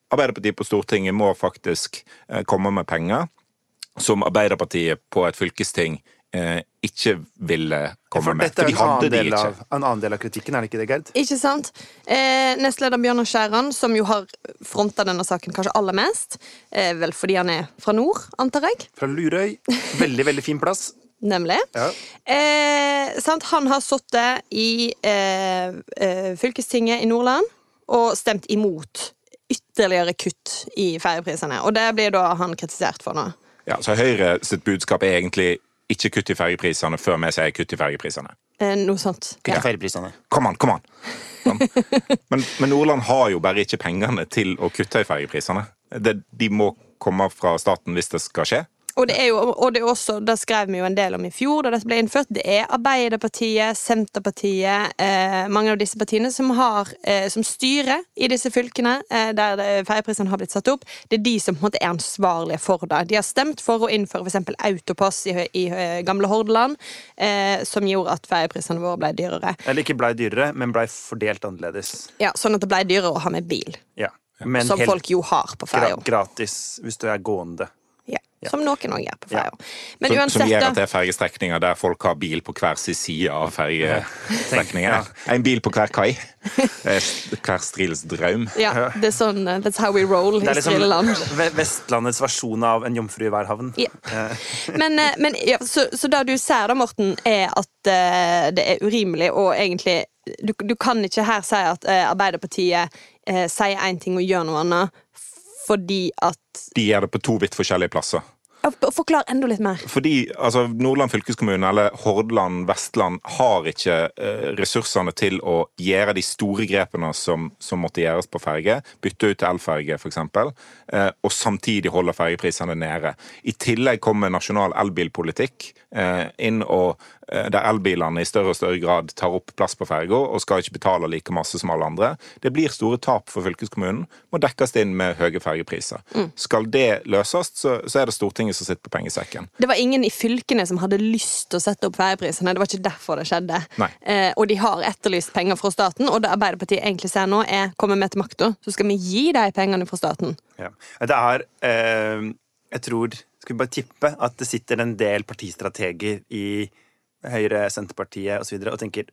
Arbeiderpartiet 0.10 0.58
på 0.58 0.68
Stortinget 0.68 1.16
må 1.16 1.34
faktisk 1.38 2.02
eh, 2.28 2.44
komme 2.48 2.72
med 2.74 2.88
penger 2.90 3.28
som 4.00 4.24
Arbeiderpartiet 4.24 5.02
på 5.12 5.26
et 5.28 5.38
fylkesting 5.38 6.00
eh, 6.36 6.62
ikke 6.86 7.18
ville 7.50 7.82
komme 8.10 8.36
med. 8.38 8.48
For 8.48 8.64
dette 8.64 8.66
er 8.66 8.72
en 8.72 8.86
annen, 8.86 9.12
del 9.12 9.34
av, 9.36 9.60
en 9.68 9.84
annen 9.84 10.04
del 10.04 10.16
av 10.16 10.22
kritikken, 10.22 10.56
er 10.56 10.64
det 10.64 10.72
ikke 10.72 10.82
det, 10.82 10.88
Gerd? 10.92 11.12
Ikke 11.20 11.40
sant? 11.42 11.74
Eh, 12.06 12.54
nestleder 12.62 13.02
Bjørnar 13.02 13.28
Skjæran, 13.28 13.74
som 13.76 13.98
jo 13.98 14.08
har 14.08 14.30
fronta 14.66 15.06
denne 15.08 15.26
saken 15.28 15.56
kanskje 15.56 15.76
aller 15.78 15.98
mest, 16.00 16.40
eh, 16.72 16.94
vel 16.98 17.14
fordi 17.18 17.38
han 17.42 17.52
er 17.54 17.68
fra 17.82 17.96
nord, 17.98 18.24
antar 18.40 18.70
jeg, 18.70 18.88
Fra 18.98 19.10
Lurøy. 19.12 19.58
Veldig, 20.00 20.30
veldig 20.32 20.46
fin 20.46 20.64
plass. 20.64 20.90
nemlig. 21.20 21.58
Ja. 21.72 21.92
Eh, 22.34 23.20
sant? 23.22 23.44
Han 23.44 23.68
har 23.68 23.82
sittet 23.82 24.46
i 24.50 24.94
eh, 25.02 25.68
eh, 25.98 26.36
fylkestinget 26.40 27.04
i 27.04 27.10
Nordland 27.10 27.48
og 27.90 28.14
stemt 28.18 28.46
imot 28.50 29.12
ytterligere 29.80 30.14
kutt 30.14 30.66
i 30.78 31.00
ferjeprisene. 31.00 31.62
Og 31.64 31.74
det 31.76 31.88
blir 31.96 32.12
da 32.12 32.34
han 32.36 32.56
kritisert 32.60 33.04
for 33.04 33.16
nå. 33.16 33.30
Ja, 33.70 33.78
så 33.82 33.96
Høyre 33.96 34.40
sitt 34.44 34.64
budskap 34.68 35.04
er 35.04 35.20
egentlig 35.20 35.58
ikke 35.90 36.10
kutt 36.20 36.30
i 36.30 36.36
ferjeprisene 36.38 36.98
før 37.02 37.18
vi 37.24 37.32
sier 37.34 37.52
kutt 37.56 37.74
i 37.74 37.78
ferjeprisene? 37.80 38.34
Eh, 38.60 38.76
noe 38.78 38.98
sånt. 39.00 39.38
Kutt 39.44 39.54
i 39.54 39.56
Ja. 39.56 39.62
ferjeprisene. 39.64 40.12
Kom 40.30 40.48
an, 40.48 40.56
kom 40.56 40.72
an! 40.76 40.82
Men, 42.30 42.44
men 42.60 42.70
Nordland 42.70 43.02
har 43.08 43.30
jo 43.32 43.40
bare 43.40 43.64
ikke 43.64 43.78
pengene 43.82 44.26
til 44.30 44.56
å 44.60 44.70
kutte 44.70 45.02
i 45.02 45.08
ferjeprisene. 45.08 45.64
De 46.00 46.50
må 46.50 46.74
komme 47.00 47.30
fra 47.32 47.56
staten 47.58 47.96
hvis 47.96 48.12
det 48.12 48.22
skal 48.22 48.46
skje. 48.46 48.66
Og 49.00 49.08
det 49.08 49.16
er 49.16 49.30
jo 49.30 49.38
og 49.40 49.72
det 49.74 49.80
er 49.80 49.88
også, 49.88 50.18
det 50.28 50.36
skrev 50.42 50.68
vi 50.74 50.82
jo 50.82 50.86
en 50.88 50.96
del 50.98 51.16
om 51.16 51.24
i 51.24 51.32
fjor 51.32 51.64
da 51.64 51.72
dette 51.72 51.88
ble 51.88 52.02
innført. 52.04 52.28
Det 52.36 52.44
er 52.44 52.66
Arbeiderpartiet, 52.76 53.78
Senterpartiet, 53.80 54.94
eh, 55.00 55.48
mange 55.48 55.72
av 55.72 55.78
disse 55.80 55.98
partiene 56.00 56.32
som 56.36 56.50
har 56.58 56.90
eh, 57.08 57.30
som 57.32 57.44
styrer 57.48 58.04
i 58.20 58.28
disse 58.32 58.52
fylkene 58.52 58.98
eh, 59.10 59.32
der 59.38 59.56
det- 59.60 59.88
ferjeprisene 59.88 60.30
har 60.30 60.38
blitt 60.42 60.52
satt 60.52 60.68
opp. 60.68 60.84
Det 61.10 61.20
er 61.20 61.24
de 61.24 61.36
som 61.40 61.56
på 61.56 61.64
en 61.64 61.70
måte 61.70 61.80
er 61.82 61.94
ansvarlige 61.94 62.60
for 62.60 62.84
det. 62.90 63.06
De 63.10 63.16
har 63.16 63.24
stemt 63.24 63.62
for 63.64 63.88
å 63.88 63.90
innføre 63.90 64.28
f.eks. 64.28 64.54
autopass 64.68 65.22
i, 65.32 65.48
i 65.54 65.66
gamle 66.04 66.28
Hordaland, 66.28 66.76
eh, 67.18 67.64
som 67.64 67.88
gjorde 67.88 68.18
at 68.20 68.28
ferjeprisene 68.30 68.84
våre 68.84 69.00
ble 69.00 69.14
dyrere. 69.16 69.56
Eller 69.66 69.84
ikke 69.86 69.96
blei 70.00 70.12
dyrere, 70.20 70.52
men 70.54 70.74
blei 70.76 70.88
fordelt 70.92 71.46
annerledes. 71.48 72.10
Ja, 72.20 72.34
Sånn 72.36 72.56
at 72.56 72.62
det 72.64 72.70
ble 72.72 72.84
dyrere 72.90 73.16
å 73.16 73.24
ha 73.24 73.30
med 73.34 73.48
bil, 73.48 73.78
Ja. 73.96 74.12
Men 74.46 74.64
som 74.64 74.80
folk 74.80 75.10
jo 75.12 75.20
har 75.22 75.52
på 75.60 75.68
ferja. 75.68 75.98
gratis 76.08 76.80
hvis 76.82 76.96
du 76.98 77.10
er 77.12 77.18
gående. 77.20 77.66
Ja. 78.10 78.48
Som 78.48 78.62
noen 78.64 78.94
òg 78.96 79.02
gjør 79.04 79.18
på 79.20 79.30
Ja. 79.34 79.42
ferja. 79.42 79.52
Ja. 80.00 80.22
Som, 80.30 80.30
som 80.38 80.48
gjør 80.48 80.66
at 80.70 80.78
det 80.78 80.84
er 80.86 80.92
fergestrekninger 80.92 81.60
der 81.60 81.76
folk 81.76 82.06
har 82.08 82.16
bil 82.16 82.40
på 82.46 82.54
hver 82.56 82.80
sin 82.80 82.96
side 82.96 83.34
av 83.36 83.52
fergestrekningen. 83.52 84.94
Ja. 84.94 85.34
En 85.34 85.44
bil 85.44 85.60
på 85.60 85.74
hver 85.76 85.92
kai. 85.92 86.14
Er 86.88 87.04
hver 87.36 87.60
strils 87.60 88.06
drøm. 88.08 88.46
Ja, 88.56 88.72
det 88.96 89.10
er 89.10 89.16
sånn 89.16 89.44
uh, 89.44 89.58
That's 89.60 89.82
how 89.82 89.92
we 89.92 90.06
roll 90.08 90.40
i 90.40 90.46
er 90.48 90.56
liksom 90.56 91.12
Vestlandets 91.58 92.22
versjon 92.24 92.64
av 92.64 92.88
en 92.88 92.96
jomfru 92.96 93.28
i 93.28 93.34
hver 93.34 93.50
havn. 93.50 93.74
Ja. 93.76 93.92
Men, 94.72 94.96
eh, 95.04 95.20
men 95.20 95.36
ja, 95.44 95.60
så, 95.60 95.90
så 95.92 96.08
det 96.08 96.24
du 96.32 96.38
ser 96.40 96.72
da, 96.72 96.78
Morten, 96.80 97.18
er 97.28 97.52
at 97.52 97.92
eh, 97.92 98.48
det 98.56 98.66
er 98.76 98.88
urimelig, 98.88 99.34
og 99.36 99.52
egentlig 99.58 100.06
Du, 100.46 100.54
du 100.62 100.76
kan 100.78 101.00
ikke 101.04 101.24
her 101.26 101.42
si 101.42 101.58
at 101.58 101.86
eh, 101.90 102.04
Arbeiderpartiet 102.06 102.94
eh, 103.26 103.48
sier 103.50 103.80
én 103.82 103.98
ting 104.00 104.14
og 104.20 104.22
gjør 104.22 104.44
noe 104.46 104.60
annet, 104.62 105.00
fordi 105.70 106.10
at 106.26 106.68
De 106.76 106.90
gjør 106.90 107.06
det 107.06 107.14
på 107.14 107.24
to 107.30 107.40
vidt 107.44 107.58
forskjellige 107.58 107.94
plasser. 107.94 108.26
Forklar 108.92 109.24
enda 109.32 109.48
litt 109.48 109.62
mer. 109.64 109.80
Fordi 109.88 110.28
altså, 110.36 110.66
Nordland 110.68 111.14
fylkeskommune 111.14 111.64
eller 111.70 111.94
Hordaland, 112.04 112.66
Vestland 112.68 113.22
har 113.38 113.68
ikke 113.72 113.96
eh, 114.20 114.50
ressursene 114.60 115.14
til 115.16 115.40
å 115.40 115.62
gjøre 115.80 116.18
de 116.18 116.24
store 116.26 116.68
grepene 116.68 117.14
som, 117.16 117.48
som 117.64 117.80
måtte 117.80 118.04
gjøres 118.04 118.28
på 118.28 118.42
ferge. 118.44 118.82
Bytte 119.00 119.32
ut 119.32 119.40
til 119.40 119.48
elferge, 119.48 119.96
f.eks. 119.96 120.20
Eh, 120.20 121.08
og 121.24 121.32
samtidig 121.32 121.94
holde 121.96 122.16
fergeprisene 122.18 122.76
nede. 122.76 123.16
I 123.48 123.56
tillegg 123.56 124.04
kommer 124.04 124.34
nasjonal 124.34 124.76
elbilpolitikk 124.84 125.72
eh, 125.96 126.28
inn 126.50 126.60
og 126.66 127.00
der 127.30 127.62
elbilene 127.70 128.24
i 128.24 128.28
større 128.28 128.54
og 128.54 128.58
større 128.58 128.80
grad 128.82 129.12
tar 129.18 129.36
opp 129.38 129.54
plass 129.60 129.76
på 129.78 129.86
ferga 129.90 130.18
og 130.18 130.42
skal 130.42 130.64
ikke 130.64 130.78
betale 130.80 131.10
like 131.12 131.34
masse 131.36 131.60
som 131.62 131.72
alle 131.74 131.86
andre. 131.86 132.12
Det 132.42 132.52
blir 132.56 132.74
store 132.74 132.98
tap 133.02 133.30
for 133.30 133.46
fylkeskommunen, 133.46 134.06
må 134.34 134.42
dekkes 134.42 134.76
inn 134.82 134.96
med 134.98 135.20
høye 135.20 135.42
fergepriser. 135.44 136.02
Skal 136.40 136.68
det 136.74 137.04
løses, 137.10 137.52
så, 137.60 137.78
så 137.86 138.02
er 138.02 138.10
det 138.10 138.16
Stortinget 138.16 138.58
som 138.58 138.68
sitter 138.68 138.82
på 138.86 138.94
pengesekken. 138.94 139.50
Det 139.62 139.70
var 139.70 139.80
ingen 139.80 140.04
i 140.06 140.12
fylkene 140.14 140.66
som 140.68 140.80
hadde 140.82 141.00
lyst 141.02 141.50
til 141.52 141.60
å 141.60 141.64
sette 141.64 141.90
opp 141.90 141.98
fergeprisene, 142.00 142.54
Det 142.54 142.62
var 142.62 142.72
ikke 142.72 142.88
derfor 142.90 143.20
det 143.20 143.28
skjedde. 143.30 143.62
Nei. 143.82 143.90
Eh, 144.02 144.32
og 144.36 144.50
de 144.50 144.60
har 144.60 144.84
etterlyst 144.90 145.34
penger 145.36 145.60
fra 145.60 145.72
staten, 145.74 146.10
og 146.10 146.24
det 146.24 146.34
Arbeiderpartiet 146.34 146.84
egentlig 146.84 147.12
ser 147.14 147.30
nå, 147.30 147.44
er 147.46 147.74
kommer 147.80 148.00
vi 148.00 148.10
til 148.12 148.24
makta, 148.24 148.52
så 148.66 148.76
skal 148.76 148.90
vi 148.92 149.00
gi 149.00 149.26
de 149.36 149.48
pengene 149.56 149.88
fra 149.90 150.00
staten. 150.00 150.38
Ja. 150.60 150.72
Det 151.00 151.16
er 151.16 151.46
eh, 151.64 152.30
Jeg 152.70 152.82
tror 152.86 153.14
Skal 153.40 153.54
vi 153.56 153.60
bare 153.62 153.72
tippe 153.72 154.10
at 154.20 154.34
det 154.38 154.48
sitter 154.50 154.82
en 154.84 154.98
del 155.00 155.24
partistrateger 155.24 156.20
i 156.36 156.68
Høyre, 157.24 157.70
Senterpartiet 157.70 158.40
osv. 158.40 158.42
Og, 158.42 158.46
så 158.46 158.56
videre 158.58 158.74
og 158.74 158.80
tenker 158.80 159.04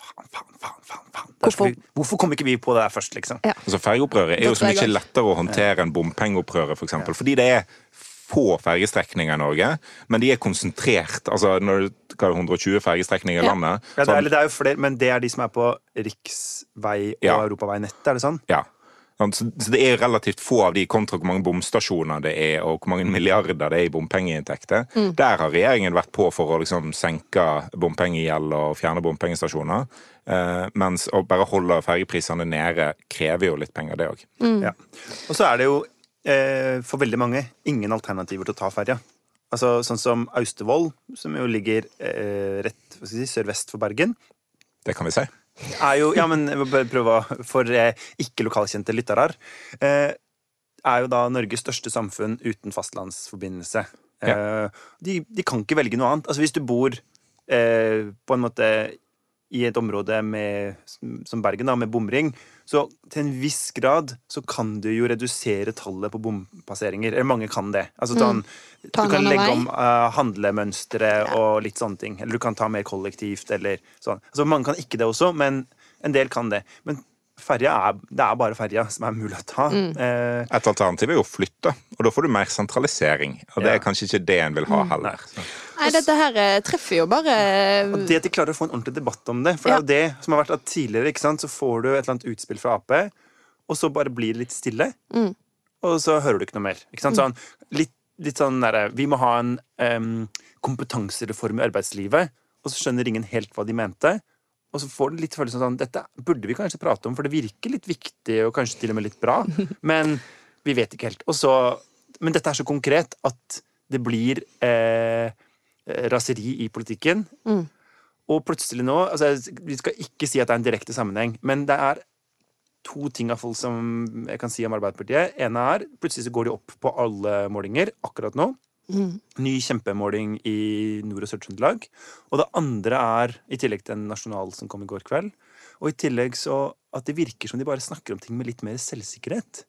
faen, 0.00 0.26
faen, 0.30 0.54
faen, 0.60 0.80
faen, 0.86 1.06
faen. 1.14 1.34
Hvorfor? 1.40 1.70
vi- 1.70 1.82
Hvorfor 1.96 2.16
kom 2.18 2.32
ikke 2.32 2.44
vi 2.44 2.56
på 2.56 2.74
det 2.74 2.82
der 2.82 2.88
først, 2.94 3.14
liksom? 3.14 3.40
Ja. 3.44 3.52
Altså 3.66 3.78
Fergeopprøret 3.78 4.38
er 4.40 4.44
jo 4.48 4.54
så 4.54 4.66
mye 4.70 4.86
lettere 4.90 5.24
å 5.24 5.36
håndtere 5.38 5.78
enn 5.82 5.92
bompengeopprøret, 5.92 6.72
f.eks. 6.76 6.78
For 6.78 6.86
eksempel. 6.86 7.14
Fordi 7.14 7.34
det 7.36 7.46
er 7.50 7.64
få 8.30 8.58
fergestrekninger 8.62 9.34
i 9.34 9.38
Norge, 9.42 9.78
men 10.08 10.20
de 10.22 10.30
er 10.30 10.36
konsentrert. 10.38 11.26
Altså 11.32 11.56
når 11.58 11.88
hva 12.14 12.28
er 12.28 12.36
120 12.36 12.78
fergestrekninger 12.84 13.42
i 13.42 13.44
Ja. 13.46 13.50
landet 13.54 13.82
Ja, 13.96 14.04
det, 14.04 14.08
er, 14.08 14.16
eller 14.18 14.30
det 14.30 14.38
er 14.38 14.42
jo 14.42 14.48
flere, 14.54 14.76
men 14.78 14.96
det 14.96 15.08
er 15.10 15.18
de 15.18 15.28
som 15.28 15.42
er 15.42 15.48
på 15.48 15.74
riksvei- 15.96 17.14
og 17.14 17.22
Ja. 17.26 17.38
europaveinettet, 17.42 18.06
er 18.06 18.12
det 18.14 18.22
sånn? 18.22 18.40
Ja. 18.48 18.62
Så 19.20 19.46
det 19.68 19.80
er 19.84 19.98
relativt 20.00 20.40
få 20.40 20.62
av 20.70 20.74
de 20.76 20.86
kontra 20.88 21.18
hvor 21.18 21.28
mange 21.28 21.44
bomstasjoner 21.44 22.22
det 22.24 22.32
er, 22.40 22.62
og 22.64 22.78
hvor 22.80 22.94
mange 22.94 23.04
milliarder 23.04 23.58
det 23.58 23.68
er 23.68 23.88
i 23.88 23.92
bompengeinntekter. 23.92 24.86
Mm. 24.94 25.10
Der 25.18 25.42
har 25.42 25.52
regjeringen 25.52 25.96
vært 25.96 26.12
på 26.16 26.30
for 26.32 26.54
å 26.54 26.60
liksom 26.62 26.94
senke 26.96 27.44
bompengegjeld 27.76 28.56
og 28.56 28.78
fjerne 28.80 29.04
bompengestasjoner. 29.04 29.86
Eh, 30.24 30.66
mens 30.80 31.08
å 31.12 31.20
bare 31.28 31.48
holde 31.50 31.82
fergeprisene 31.84 32.48
nede 32.48 32.94
krever 33.12 33.50
jo 33.50 33.58
litt 33.60 33.74
penger, 33.76 34.00
det 34.00 34.08
òg. 34.08 34.24
Mm. 34.40 34.60
Ja. 34.70 34.74
Og 35.28 35.36
så 35.36 35.48
er 35.50 35.60
det 35.60 35.68
jo 35.68 35.80
eh, 36.24 36.80
for 36.86 37.02
veldig 37.02 37.20
mange 37.20 37.44
ingen 37.68 37.92
alternativer 37.96 38.48
til 38.48 38.56
å 38.56 38.60
ta 38.62 38.72
ferja. 38.72 38.96
Altså 39.50 39.80
Sånn 39.86 39.98
som 39.98 40.28
Austevoll, 40.38 40.92
som 41.18 41.34
jo 41.36 41.48
ligger 41.50 41.88
eh, 41.98 42.60
rett 42.64 43.00
si, 43.02 43.26
sørvest 43.26 43.74
for 43.74 43.82
Bergen. 43.82 44.14
Det 44.86 44.94
kan 44.96 45.08
vi 45.08 45.12
si. 45.12 45.26
Er 45.80 45.96
jo, 46.00 46.12
ja, 46.16 46.26
men 46.30 46.46
bare 46.70 46.88
prøve 46.88 47.20
For 47.46 47.68
eh, 47.68 47.92
ikke 48.22 48.46
lokalkjente 48.46 48.94
lyttere 48.96 49.28
eh, 49.80 50.12
er 50.80 51.02
jo 51.04 51.10
da 51.12 51.26
Norges 51.28 51.60
største 51.60 51.92
samfunn 51.92 52.38
uten 52.40 52.72
fastlandsforbindelse. 52.72 53.84
Eh, 54.24 54.80
de, 55.04 55.20
de 55.28 55.44
kan 55.44 55.60
ikke 55.64 55.76
velge 55.76 56.00
noe 56.00 56.14
annet. 56.14 56.30
Altså 56.30 56.40
Hvis 56.44 56.56
du 56.56 56.62
bor 56.64 56.96
eh, 56.96 58.08
på 58.08 58.36
en 58.36 58.44
måte 58.46 58.70
i 59.50 59.64
et 59.66 59.76
område 59.76 60.20
med, 60.22 60.78
som 61.26 61.42
Bergen, 61.42 61.66
da, 61.66 61.74
med 61.76 61.90
bomring, 61.90 62.30
så 62.70 62.84
til 63.10 63.24
en 63.24 63.32
viss 63.42 63.72
grad 63.74 64.14
så 64.30 64.42
kan 64.46 64.76
du 64.82 64.88
jo 64.94 65.08
redusere 65.10 65.74
tallet 65.74 66.12
på 66.12 66.20
bompasseringer. 66.22 67.16
Eller 67.16 67.26
mange 67.26 67.48
kan 67.50 67.72
det. 67.74 67.88
Altså 67.98 68.18
sånn, 68.20 68.44
Ta 68.94 69.04
Du 69.04 69.16
kan 69.16 69.26
legge 69.26 69.48
om 69.50 69.66
uh, 69.66 70.06
handlemønstre 70.14 71.10
og 71.34 71.64
litt 71.66 71.82
sånne 71.82 71.98
ting. 72.00 72.20
Eller 72.20 72.38
du 72.38 72.42
kan 72.42 72.54
ta 72.56 72.70
mer 72.70 72.86
kollektivt, 72.86 73.50
eller 73.56 73.82
sånn. 73.98 74.22
Altså, 74.30 74.46
mange 74.46 74.70
kan 74.70 74.78
ikke 74.78 75.02
det 75.02 75.10
også, 75.10 75.32
men 75.36 75.64
en 76.06 76.14
del 76.14 76.30
kan 76.32 76.52
det. 76.52 76.62
Men 76.86 77.02
ferja 77.42 77.72
er, 77.88 77.98
det 78.10 78.24
er 78.24 78.36
bare 78.40 78.54
ferja 78.58 78.84
som 78.92 79.06
er 79.08 79.16
mulig 79.16 79.36
å 79.38 79.44
ta. 79.48 79.66
Mm. 79.72 79.90
Eh, 79.96 80.46
Et 80.58 80.68
alternativ 80.70 81.10
er 81.10 81.18
jo 81.18 81.24
å 81.24 81.26
flytte, 81.28 81.72
og 81.98 82.04
da 82.06 82.12
får 82.14 82.26
du 82.26 82.30
mer 82.36 82.50
sentralisering. 82.52 83.38
Og 83.56 83.62
det 83.64 83.70
Ja. 83.72 83.74
er 83.78 83.84
kanskje 83.84 84.06
ikke 84.08 84.24
det 84.26 84.38
en 84.44 84.54
vil 84.54 84.64
ha 84.70 84.84
heller. 84.92 85.20
Nei, 85.80 85.90
dette 85.90 86.14
her 86.16 86.36
eh, 86.36 86.60
treffer 86.60 86.96
jo 87.00 87.06
bare 87.06 87.36
og 87.92 88.06
det 88.06 88.16
at 88.20 88.22
de 88.28 88.28
klarer 88.30 88.52
å 88.52 88.58
få 88.58 88.68
en 88.68 88.74
ordentlig 88.76 88.94
debatt 89.00 89.28
om 89.32 89.42
det. 89.42 89.56
For 89.58 89.70
det 89.70 89.74
er 89.74 89.80
jo 89.80 89.90
det 90.16 90.24
som 90.24 90.34
har 90.34 90.44
vært 90.44 90.54
at 90.58 90.64
tidligere, 90.66 91.08
ikke 91.12 91.24
sant, 91.24 91.40
så 91.40 91.48
får 91.48 91.82
du 91.82 91.88
et 91.94 91.98
eller 92.04 92.14
annet 92.16 92.28
utspill 92.34 92.58
fra 92.60 92.74
Ap, 92.74 92.90
og 93.70 93.76
så 93.76 93.90
bare 93.92 94.10
blir 94.10 94.34
det 94.34 94.44
litt 94.46 94.52
stille. 94.52 94.92
Mm. 95.14 95.34
Og 95.82 96.00
så 96.00 96.20
hører 96.20 96.38
du 96.38 96.44
ikke 96.44 96.58
noe 96.58 96.68
mer. 96.68 96.76
Ikke 96.92 97.00
sant? 97.06 97.16
Sånn, 97.16 97.34
litt, 97.72 97.92
litt 98.18 98.36
sånn 98.36 98.60
derre 98.60 98.90
Vi 98.92 99.06
må 99.06 99.16
ha 99.16 99.38
en 99.40 99.58
um, 99.80 100.28
kompetansereform 100.60 101.60
i 101.60 101.64
arbeidslivet, 101.68 102.30
og 102.64 102.70
så 102.72 102.76
skjønner 102.90 103.08
ingen 103.08 103.24
helt 103.30 103.52
hva 103.56 103.64
de 103.66 103.72
mente. 103.76 104.12
Og 104.70 104.82
så 104.82 104.88
får 104.90 105.12
du 105.12 105.22
litt 105.24 105.34
følelsen 105.34 105.62
sånn 105.62 105.78
Dette 105.80 106.04
burde 106.14 106.46
vi 106.46 106.56
kanskje 106.58 106.80
prate 106.82 107.10
om, 107.10 107.16
for 107.18 107.26
det 107.26 107.34
virker 107.34 107.72
litt 107.74 107.88
viktig 107.90 108.38
og 108.46 108.54
kanskje 108.54 108.82
til 108.82 108.92
og 108.92 109.00
med 109.00 109.08
litt 109.08 109.18
bra, 109.22 109.40
men 109.90 110.18
vi 110.66 110.76
vet 110.76 110.94
ikke 110.94 111.10
helt. 111.10 111.26
Og 111.30 111.36
så, 111.36 111.52
men 112.20 112.36
dette 112.36 112.52
er 112.52 112.60
så 112.60 112.66
konkret 112.68 113.16
at 113.26 113.60
det 113.90 113.98
blir 114.04 114.42
eh, 114.62 115.32
raseri 116.12 116.60
i 116.64 116.68
politikken. 116.70 117.24
Og 118.30 118.44
plutselig 118.46 118.84
nå 118.86 118.96
altså, 119.08 119.32
Vi 119.66 119.78
skal 119.80 119.96
ikke 120.04 120.28
si 120.30 120.38
at 120.38 120.46
det 120.46 120.54
er 120.54 120.60
en 120.60 120.66
direkte 120.68 120.94
sammenheng, 120.94 121.34
men 121.42 121.64
det 121.66 121.74
er 121.74 122.02
to 122.86 123.10
ting 123.12 123.28
iallfall 123.28 123.56
som 123.58 123.80
jeg 124.28 124.40
kan 124.40 124.52
si 124.52 124.64
om 124.64 124.72
Arbeiderpartiet. 124.76 125.34
ene 125.36 125.64
er 125.74 125.84
plutselig 126.00 126.28
så 126.28 126.32
går 126.32 126.48
de 126.48 126.54
opp 126.54 126.76
på 126.80 126.92
alle 127.02 127.34
målinger 127.52 127.92
akkurat 128.06 128.38
nå. 128.38 128.52
Ny 129.40 129.54
kjempemåling 129.64 130.38
i 130.48 130.58
Nord- 131.06 131.26
og 131.26 131.30
Sør-Trøndelag. 131.30 131.86
Og 132.30 132.42
det 132.42 132.48
andre 132.58 133.00
er, 133.22 133.34
i 133.48 133.58
tillegg 133.60 133.84
til 133.86 133.96
en 133.96 134.08
nasjonal 134.10 134.52
som 134.56 134.70
kom 134.70 134.84
i 134.84 134.90
går 134.90 135.06
kveld, 135.06 135.32
og 135.80 135.90
i 135.90 135.96
tillegg 135.96 136.36
så 136.36 136.72
at 136.96 137.06
det 137.06 137.16
virker 137.18 137.50
som 137.50 137.60
de 137.60 137.68
bare 137.68 137.82
snakker 137.82 138.14
om 138.14 138.22
ting 138.22 138.36
med 138.38 138.50
litt 138.50 138.64
mer 138.66 138.80
selvsikkerhet. 138.80 139.64